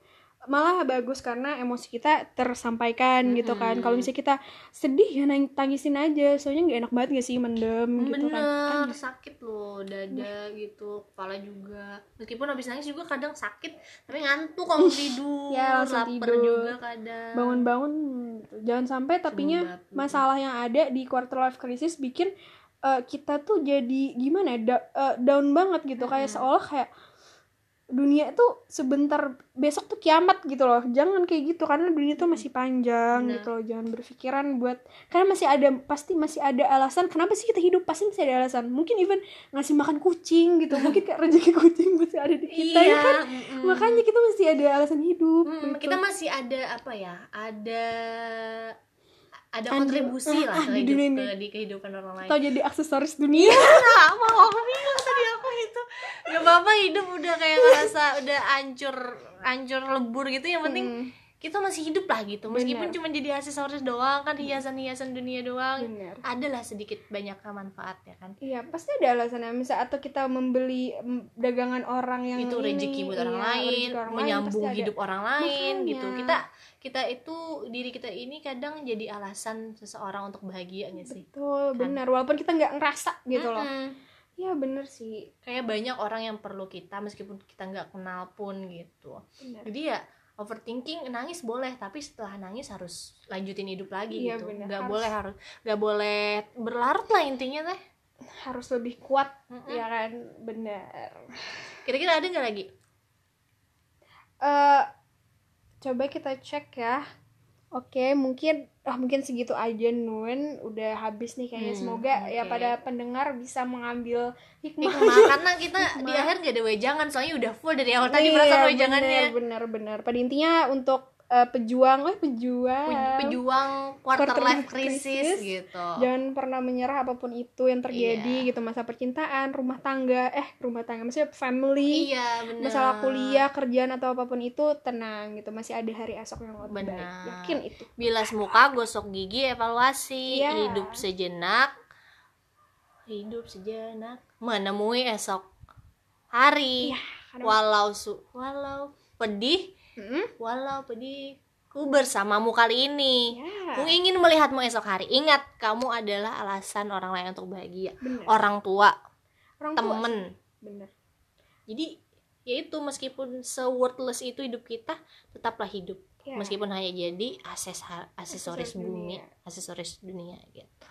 malah 0.47 0.81
bagus 0.81 1.19
karena 1.19 1.58
emosi 1.58 1.89
kita 1.89 2.31
tersampaikan 2.31 3.34
gitu 3.34 3.53
kan. 3.53 3.77
Kalau 3.77 3.93
misalnya 3.93 4.15
kita 4.15 4.36
sedih 4.69 5.10
ya 5.12 5.23
nang- 5.23 5.49
tangisin 5.49 5.93
aja. 5.93 6.36
Soalnya 6.36 6.63
nggak 6.65 6.79
enak 6.79 6.91
banget 6.91 7.10
gak 7.13 7.25
sih 7.25 7.38
mendem 7.38 7.89
gitu 8.05 8.27
kan. 8.27 8.43
Bener 8.84 8.91
sakit 8.91 9.36
loh 9.39 9.81
dada 9.81 10.36
gitu 10.51 10.89
kepala 11.05 11.36
juga. 11.38 11.99
Meskipun 12.15 12.47
habis 12.47 12.65
nangis 12.65 12.86
juga 12.86 13.03
kadang 13.05 13.31
sakit 13.31 13.71
tapi 14.03 14.17
ngantuk 14.19 14.65
kalau 14.65 14.88
tidur 14.88 15.51
Ya, 15.51 15.79
langsung 15.79 15.99
lapar 15.99 16.27
tidur. 16.27 16.43
juga 16.43 16.73
kadang. 16.79 17.34
Bangun-bangun 17.34 17.93
gitu. 18.38 18.55
jangan 18.63 18.86
sampai 18.88 19.15
tapinya 19.17 19.60
Sumbat. 19.62 19.81
masalah 19.91 20.38
yang 20.38 20.55
ada 20.60 20.88
di 20.88 21.03
quarter 21.03 21.38
life 21.39 21.55
crisis 21.55 21.95
bikin 21.95 22.29
eh, 22.81 23.01
kita 23.03 23.41
tuh 23.41 23.62
jadi 23.62 24.13
gimana 24.13 24.53
ya 24.53 24.60
da- 24.71 24.88
eh, 24.88 25.15
down 25.19 25.49
banget 25.51 25.81
gitu. 25.88 26.05
Kayak 26.05 26.29
seolah 26.29 26.62
kayak 26.62 26.89
dunia 27.85 28.33
tuh 28.33 28.65
sebentar 28.65 29.37
besok 29.53 29.85
tuh 29.85 30.01
kiamat 30.01 30.41
gitu 30.49 30.65
loh 30.65 30.81
jangan 30.89 31.21
kayak 31.29 31.53
gitu 31.53 31.69
karena 31.69 31.93
dunia 31.93 32.17
tuh 32.17 32.25
masih 32.25 32.49
panjang 32.49 33.21
Benar. 33.21 33.33
gitu 33.37 33.47
loh 33.53 33.61
jangan 33.61 33.85
berpikiran 33.93 34.45
buat 34.57 34.81
karena 35.13 35.25
masih 35.29 35.45
ada 35.45 35.67
pasti 35.85 36.17
masih 36.17 36.41
ada 36.41 36.65
alasan 36.65 37.05
kenapa 37.13 37.37
sih 37.37 37.45
kita 37.45 37.61
hidup 37.61 37.85
pasti 37.85 38.09
masih 38.09 38.25
ada 38.25 38.41
alasan 38.41 38.73
mungkin 38.73 38.97
even 38.97 39.21
ngasih 39.53 39.77
makan 39.77 40.01
kucing 40.01 40.57
gitu 40.65 40.81
mungkin 40.81 41.05
kayak 41.05 41.29
rezeki 41.29 41.51
kucing 41.61 41.89
masih 42.01 42.17
ada 42.17 42.35
di 42.35 42.47
kita 42.49 42.79
ya 42.81 42.87
iya 42.89 42.97
kan 42.97 43.15
mm-mm. 43.29 43.61
makanya 43.69 44.01
kita 44.01 44.19
masih 44.33 44.45
ada 44.49 44.65
alasan 44.81 45.01
hidup 45.05 45.45
Mm, 45.45 45.77
gitu. 45.77 45.85
kita 45.85 45.95
masih 46.01 46.27
ada 46.31 46.59
apa 46.73 46.91
ya 46.97 47.15
ada 47.29 47.85
ada 49.55 49.67
kontribusi 49.69 50.35
Ah, 50.43 50.51
lah 50.51 50.57
ah, 50.57 50.67
di 50.69 50.83
dunia 50.83 51.07
ini. 51.07 51.17
ke- 51.21 51.37
di 51.37 51.47
kehidupan 51.49 51.87
orang 51.89 52.13
lain. 52.17 52.27
Atau 52.27 52.37
jadi 52.39 52.59
aksesoris 52.61 53.15
dunia. 53.15 53.47
Nah, 53.49 54.11
mau 54.13 54.37
aku 54.45 54.59
bingung 54.59 54.99
tadi 54.99 55.23
aku 55.29 55.49
itu. 55.57 55.81
Gak 56.27 56.41
apa-apa 56.41 56.71
hidup 56.77 57.05
udah 57.09 57.33
kayak 57.35 57.57
ngerasa 57.57 58.03
udah 58.19 58.39
hancur 58.51 58.95
hancur 59.41 59.81
lebur 59.89 60.25
gitu. 60.27 60.45
Yang 60.45 60.63
penting 60.65 60.85
Hmm. 60.85 61.05
Kita 61.35 61.59
masih 61.59 61.91
hidup 61.91 62.07
lah 62.07 62.23
gitu 62.23 62.47
meskipun 62.47 62.89
Benar. 62.89 62.95
cuma 62.95 63.07
jadi 63.11 63.29
aksesoris 63.37 63.83
doang 63.83 64.23
kan 64.23 64.33
hiasan-hiasan 64.33 65.11
dunia 65.11 65.43
doang 65.43 65.83
Benar. 65.83 66.15
adalah 66.23 66.63
sedikit 66.63 66.97
banyak 67.11 67.37
manfaat 67.43 67.99
ya 68.07 68.15
kan 68.17 68.33
Iya, 68.39 68.63
pasti 68.71 68.89
ada 68.97 69.13
alasannya. 69.19 69.51
Misal 69.53 69.83
atau 69.83 69.99
kita 69.99 70.25
membeli 70.25 70.95
mm, 70.95 71.35
dagangan 71.37 71.83
orang 71.85 72.23
yang 72.25 72.39
itu 72.39 72.55
ini, 72.57 72.65
rezeki 72.71 73.01
buat 73.05 73.19
orang 73.21 73.37
iya, 73.37 73.45
lain 73.45 73.89
orang 73.93 74.09
lain, 74.09 74.17
menyambung 74.17 74.65
ada. 74.65 74.73
hidup 74.79 74.95
orang 74.97 75.21
lain 75.21 75.73
Makanya. 75.75 75.89
gitu 75.91 76.07
kita 76.15 76.37
kita 76.81 77.01
itu 77.09 77.35
diri 77.69 77.89
kita 77.91 78.09
ini 78.09 78.37
kadang 78.39 78.81
jadi 78.81 79.05
alasan 79.13 79.75
seseorang 79.75 80.31
untuk 80.33 80.41
bahagia 80.47 80.89
nggak 80.89 81.07
sih 81.07 81.23
Betul, 81.29 81.75
benar. 81.75 82.07
Walaupun 82.07 82.39
kita 82.39 82.55
nggak 82.55 82.79
ngerasa 82.79 83.11
gitu 83.27 83.49
loh. 83.51 83.61
Mm-mm. 83.61 83.87
Iya, 84.35 84.51
bener 84.51 84.83
sih. 84.83 85.31
kayak 85.39 85.63
banyak 85.63 85.95
orang 85.95 86.27
yang 86.27 86.37
perlu 86.43 86.67
kita 86.67 86.99
meskipun 86.99 87.39
kita 87.47 87.71
nggak 87.71 87.95
kenal 87.95 88.35
pun 88.35 88.67
gitu 88.67 89.23
Benar. 89.39 89.63
jadi 89.63 89.81
ya 89.95 89.99
overthinking 90.35 91.07
nangis 91.07 91.39
boleh 91.41 91.71
tapi 91.75 91.99
setelah 91.99 92.35
nangis 92.35 92.67
harus 92.67 93.15
lanjutin 93.27 93.65
hidup 93.65 93.87
lagi 93.89 94.19
Iya, 94.21 94.35
gitu 94.35 94.51
bener. 94.51 94.67
nggak 94.67 94.81
Harus- 94.81 94.91
boleh 94.91 95.09
harus 95.09 95.35
nggak 95.63 95.79
boleh 95.79 96.21
berlarut 96.55 97.07
lah 97.07 97.23
intinya 97.23 97.71
teh 97.71 97.81
Harus 98.47 98.71
lebih 98.71 98.95
kuat, 98.97 99.27
Mm-mm. 99.51 99.75
ya 99.75 99.91
kan? 99.91 100.11
Benar. 100.39 101.11
kira-kira 101.83 102.15
ada 102.15 102.25
nggak 102.25 102.45
lagi 102.45 102.65
eh 104.37 104.83
coba 105.79 106.03
kita 106.07 106.31
cek 106.37 106.67
ya. 106.75 107.03
Oke, 107.69 108.15
mungkin 108.15 108.71
ah 108.85 108.95
mungkin 108.95 109.19
segitu 109.19 109.51
aja 109.51 109.89
Nun. 109.89 110.61
Udah 110.61 110.93
habis 110.95 111.35
nih 111.35 111.49
kayaknya. 111.49 111.73
Hmm, 111.73 111.81
semoga 111.81 112.15
ya 112.27 112.45
oke. 112.45 112.51
pada 112.51 112.69
pendengar 112.79 113.33
bisa 113.33 113.65
mengambil 113.65 114.31
hikmah, 114.61 114.87
hikmah 114.87 115.17
karena 115.27 115.51
kita 115.57 115.81
di 115.97 116.05
Hikmah. 116.05 116.21
akhir 116.21 116.35
nggak 116.39 116.53
ada 116.53 116.63
wejangan 116.63 117.07
soalnya 117.09 117.33
udah 117.35 117.51
full 117.51 117.73
dari 117.73 117.91
awal 117.91 118.07
tadi 118.07 118.29
Iya, 118.29 118.35
perasaan 118.35 118.65
wejangannya. 118.67 119.21
bener 119.31 119.61
bener. 119.65 119.97
Pada 120.01 120.15
intinya 120.15 120.69
untuk 120.69 121.14
eh, 121.25 121.47
pejuang 121.47 122.05
eh 122.05 122.17
pejuang. 122.17 122.88
Pe- 122.88 123.17
pejuang 123.19 123.69
quarter, 123.99 124.29
Quarter 124.29 124.41
life 124.41 124.65
crisis, 124.65 125.01
crisis. 125.01 125.39
gitu. 125.41 125.85
Jangan 125.97 126.31
pernah 126.31 126.59
menyerah 126.59 127.01
apa 127.01 127.13
pun 127.13 127.31
itu 127.31 127.65
yang 127.65 127.81
terjadi 127.81 128.21
Iya. 128.41 128.47
gitu. 128.47 128.59
Masa 128.59 128.81
percintaan 128.81 129.49
rumah 129.49 129.77
tangga 129.77 130.29
eh 130.29 130.45
rumah 130.57 130.81
tangga 130.81 131.01
maksudnya 131.03 131.29
family 131.29 132.09
iya 132.09 132.43
benar 132.43 132.61
masalah 132.63 132.93
kuliah 132.99 133.49
kerjaan 133.49 133.91
atau 133.91 134.11
apa 134.11 134.23
pun 134.23 134.39
itu 134.39 134.61
tenang 134.79 135.33
gitu. 135.33 135.49
Masih 135.49 135.73
ada 135.73 135.91
hari 135.91 136.13
esok 136.15 136.39
yang 136.41 136.55
lebih 136.61 136.73
baik. 136.75 136.88
Benar. 136.88 137.25
yakin 137.25 137.57
itu. 137.63 137.83
Bilas 137.95 138.29
muka 138.29 138.69
gosok 138.69 139.09
gigi 139.09 139.47
evaluasi. 139.47 140.39
Iya. 140.39 140.51
hidup 140.61 140.93
sejenak. 140.93 141.73
Hidup 143.05 143.45
sejenak. 143.45 144.21
Menemui 144.38 145.05
esok 145.05 145.45
hari. 146.27 146.89
Iya, 146.89 146.99
walau 147.38 147.91
su 147.91 148.23
walau 148.31 148.89
pedih 149.15 149.75
Mm-mm. 149.95 150.23
walau 150.39 150.84
pedih 150.84 151.39
ku 151.75 151.91
bersamamu 151.91 152.55
kali 152.55 152.88
ini. 152.88 153.36
Ya. 153.36 153.75
Ku 153.75 153.84
ingin 153.84 154.15
melihatmu 154.15 154.63
esok 154.63 154.88
hari. 154.88 155.12
Ingat 155.12 155.60
kamu 155.60 155.91
adalah 155.91 156.39
alasan 156.39 156.88
orang 156.88 157.12
lain 157.12 157.36
untuk 157.36 157.51
bahagia. 157.51 157.91
Bener 157.99 158.23
orang 158.31 158.63
tua. 158.63 158.95
Orang 159.60 159.75
tua 159.75 159.84
temen. 159.84 160.15
bener 160.63 160.89
jadi 161.65 161.97
ya 162.45 162.55
itu 162.62 162.77
meskipun 162.77 163.41
se 163.41 163.65
worthless 163.65 164.21
itu 164.21 164.45
hidup 164.45 164.63
kita 164.65 164.95
tetaplah 165.34 165.67
hidup. 165.69 165.97
Ya. 166.25 166.41
meskipun 166.41 166.73
hanya 166.73 166.89
jadi 166.89 167.38
akses 167.45 167.86
aksesoris 168.17 168.73
dunia. 168.73 169.21
aksesoris 169.45 170.01
dunia 170.01 170.41
gitu. 170.58 170.86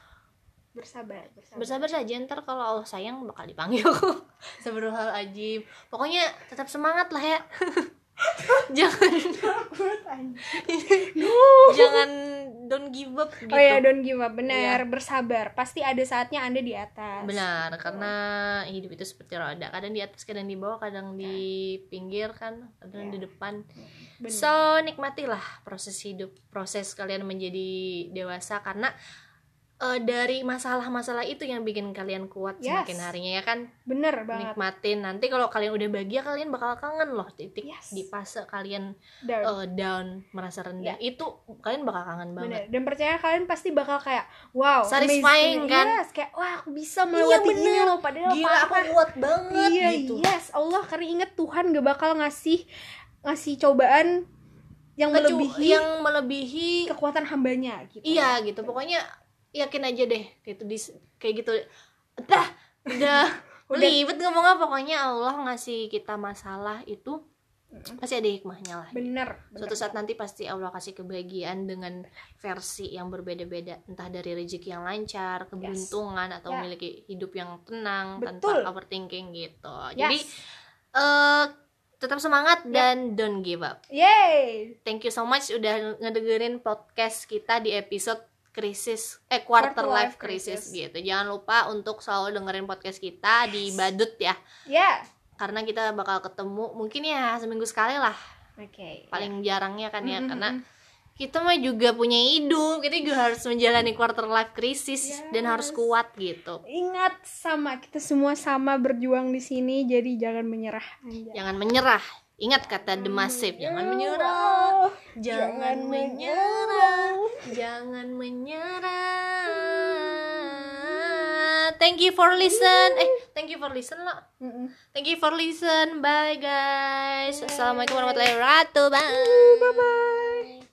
Bersabar 0.71 1.27
bersabar. 1.35 1.59
Bersabar 1.59 1.89
saja. 1.91 2.15
Ntar 2.23 2.47
kalau 2.47 2.63
Allah 2.63 2.87
sayang 2.87 3.19
bakal 3.27 3.43
dipanggil 3.51 3.83
Astagfirullahaladzim 4.63 5.67
pokoknya 5.91 6.31
tetap 6.47 6.71
semangat 6.71 7.11
lah 7.11 7.19
ya 7.19 7.39
jangan. 8.79 9.13
Jangan 11.75 12.11
don't 12.65 12.89
give 12.91 13.13
up 13.19 13.31
gitu 13.37 13.53
oh 13.53 13.61
ya 13.61 13.83
don't 13.83 14.01
give 14.01 14.21
up. 14.23 14.33
Benar 14.33 14.89
bersabar. 14.89 15.53
Pasti 15.53 15.85
ada 15.85 16.01
saatnya 16.03 16.43
anda 16.43 16.65
di 16.65 16.73
atas. 16.73 17.27
Benar 17.29 17.75
karena 17.77 18.13
hidup 18.69 18.97
itu 18.97 19.05
seperti 19.05 19.37
roda. 19.37 19.69
Kadang 19.69 19.93
di 19.93 20.01
atas 20.01 20.25
kadang 20.25 20.49
di 20.49 20.57
bawah 20.57 20.81
kadang 20.81 21.19
di 21.19 21.77
pinggir 21.93 22.33
kan 22.33 22.71
kadang 22.81 23.13
di 23.13 23.19
depan. 23.21 23.63
So 24.31 24.81
nikmatilah 24.81 25.67
proses 25.67 26.01
hidup 26.01 26.33
proses 26.49 26.97
kalian 26.97 27.27
menjadi 27.29 27.71
dewasa. 28.15 28.65
Karena 28.65 28.91
eh, 29.77 29.99
dari 30.01 30.41
masalah-masalah 30.41 31.23
itu 31.23 31.43
yang 31.43 31.61
bikin 31.61 31.91
kalian 31.91 32.25
kuat 32.25 32.57
Yes. 32.57 32.87
semakin 32.87 32.99
harinya 33.01 33.33
ya 33.33 33.43
kan 33.43 33.59
bener 33.83 34.23
banget 34.23 34.51
nikmatin 34.51 34.99
nanti 35.01 35.27
kalau 35.27 35.47
kalian 35.47 35.73
udah 35.73 35.89
bahagia 35.91 36.21
kalian 36.21 36.49
bakal 36.49 36.73
kangen 36.75 37.11
loh 37.11 37.27
titik 37.29 37.65
Yes. 37.65 37.91
di 37.91 38.03
fase 38.03 38.43
kalian 38.45 38.95
Down. 39.21 39.43
eh, 39.43 39.67
down 39.69 40.07
merasa 40.31 40.63
rendah 40.63 40.95
itu 40.97 41.27
kalian 41.59 41.83
bakal 41.83 42.07
kangen 42.07 42.31
banget 42.33 42.51
Bener. 42.57 42.65
Dan 42.71 42.81
percaya 42.83 43.15
kalian 43.17 43.45
pasti 43.45 43.69
bakal 43.71 43.99
kayak 43.99 44.25
wow, 44.53 44.83
Satisfying, 44.85 45.23
amazing. 45.61 45.67
kan? 45.67 45.87
Yes, 45.97 46.09
kayak 46.11 46.31
wah 46.33 46.53
aku 46.57 46.71
bisa 46.71 47.03
melewati 47.05 47.43
ini 47.45 47.59
bener. 47.61 47.85
loh 47.85 47.99
padahal 47.99 48.31
gila 48.33 48.59
aku 48.63 48.75
kuat 48.89 49.11
banget 49.17 49.71
Iya, 49.71 49.89
gitu 49.97 50.15
yes, 50.19 50.45
Allah 50.51 50.83
karena 50.83 51.07
inget 51.11 51.31
Tuhan 51.33 51.71
gak 51.71 51.83
bakal 51.85 52.15
ngasih 52.15 52.63
ngasih 53.23 53.55
cobaan 53.59 54.29
yang 54.95 55.11
Kecu- 55.11 55.35
melebihi 55.35 55.67
yang 55.69 55.89
melebihi 55.99 56.71
kekuatan 56.87 57.27
hambanya 57.27 57.83
gitu. 57.89 58.07
iya 58.07 58.39
gitu 58.39 58.63
pokoknya 58.63 59.03
yakin 59.55 59.83
aja 59.87 60.05
deh 60.05 60.25
gitu 60.43 60.63
di 60.67 60.77
kayak 61.17 61.35
gitu 61.41 61.53
dah 62.31 62.47
udah 62.91 63.31
ribet 63.81 64.19
ngomong 64.19 64.45
apa 64.45 64.61
pokoknya 64.61 65.09
Allah 65.09 65.35
ngasih 65.49 65.89
kita 65.89 66.19
masalah 66.21 66.85
itu 66.85 67.23
pasti 67.99 68.15
ada 68.15 68.31
hikmahnya 68.31 68.75
lah 68.87 68.89
Bener. 68.95 69.35
bener. 69.51 69.59
suatu 69.59 69.75
saat 69.75 69.99
nanti 69.99 70.15
pasti 70.15 70.47
Allah 70.47 70.71
kasih 70.71 70.95
kebahagiaan 70.95 71.67
dengan 71.67 72.07
versi 72.39 72.95
yang 72.95 73.11
berbeda-beda 73.11 73.83
entah 73.91 74.07
dari 74.07 74.31
rezeki 74.31 74.69
yang 74.71 74.87
lancar 74.87 75.51
keberuntungan 75.51 76.31
atau 76.31 76.55
Ya. 76.55 76.63
memiliki 76.63 77.03
hidup 77.11 77.35
yang 77.35 77.59
tenang 77.67 78.23
Betul. 78.23 78.63
tanpa 78.63 78.71
overthinking 78.71 79.35
gitu 79.35 79.75
Yes. 79.91 79.99
jadi 79.99 80.19
eh 80.95 81.45
tetap 81.99 82.21
semangat 82.21 82.63
dan 82.69 83.17
don't 83.17 83.43
give 83.43 83.65
up 83.65 83.83
Yay. 83.91 84.77
thank 84.87 85.03
you 85.03 85.11
so 85.11 85.27
much 85.27 85.51
udah 85.51 85.99
ngedengerin 85.99 86.61
podcast 86.61 87.27
kita 87.27 87.59
di 87.59 87.75
episode 87.75 88.23
krisis 88.55 89.19
eh 89.27 89.43
quarter, 89.43 89.75
Quarter 89.75 89.87
life 89.87 90.15
life 90.15 90.17
crisis. 90.17 90.65
crisis. 90.65 90.73
gitu 90.73 90.99
jangan 91.03 91.27
lupa 91.29 91.67
untuk 91.69 91.99
selalu 91.99 92.39
dengerin 92.39 92.65
podcast 92.65 92.97
kita 92.97 93.51
di 93.51 93.75
badut 93.75 94.15
ya 94.17 94.39
Ya. 94.65 95.03
karena 95.35 95.61
kita 95.61 95.91
bakal 95.91 96.23
ketemu 96.23 96.71
mungkin 96.73 97.03
ya 97.03 97.35
seminggu 97.37 97.67
sekali 97.67 97.99
lah 97.99 98.15
Oke. 98.55 99.11
paling 99.11 99.43
jarangnya 99.43 99.91
kan 99.91 100.07
ya 100.07 100.23
Mm-mm. 100.23 100.31
karena 100.31 100.51
kita 101.15 101.39
mah 101.39 101.55
juga 101.55 101.91
punya 101.91 102.19
hidup 102.19 102.83
kita 102.83 102.95
juga 102.99 103.15
harus 103.21 103.43
menjalani 103.43 103.95
quarter 103.95 104.27
life 104.27 104.51
crisis 104.51 105.23
dan 105.31 105.47
harus 105.47 105.71
kuat 105.71 106.11
gitu 106.15 106.59
Ingat 106.65 107.23
sama 107.23 107.79
kita 107.79 107.99
semua 107.99 108.35
sama 108.35 108.75
berjuang 108.75 109.31
di 109.31 109.39
sini 109.39 109.87
jadi 109.87 110.31
jangan 110.31 110.43
menyerah. 110.43 110.83
Jangan 111.35 111.55
menyerah 111.55 112.03
ingat 112.41 112.67
kata 112.67 112.99
The 112.99 113.11
Massive 113.11 113.57
jangan 113.59 113.85
menyerah 113.91 114.91
jangan 115.19 115.79
menyerah 115.87 117.15
jangan 117.53 118.09
menyerah. 118.17 118.95
Thank 121.77 122.01
you 122.01 122.13
for 122.17 122.33
listen. 122.33 122.89
Eh 122.97 123.11
thank 123.37 123.53
you 123.53 123.59
for 123.61 123.69
listen 123.69 124.01
lah. 124.01 124.25
Mm-mm. 124.41 124.73
thank 124.97 125.09
you 125.09 125.21
for 125.21 125.33
listen. 125.33 126.01
Bye 126.01 126.41
guys. 126.41 127.41
Assalamualaikum 127.45 127.97
warahmatullahi 127.97 128.37
wabarakatuh. 128.37 128.87
Bye. 128.89 129.13
Bye 129.61 129.75
bye. 129.77 130.64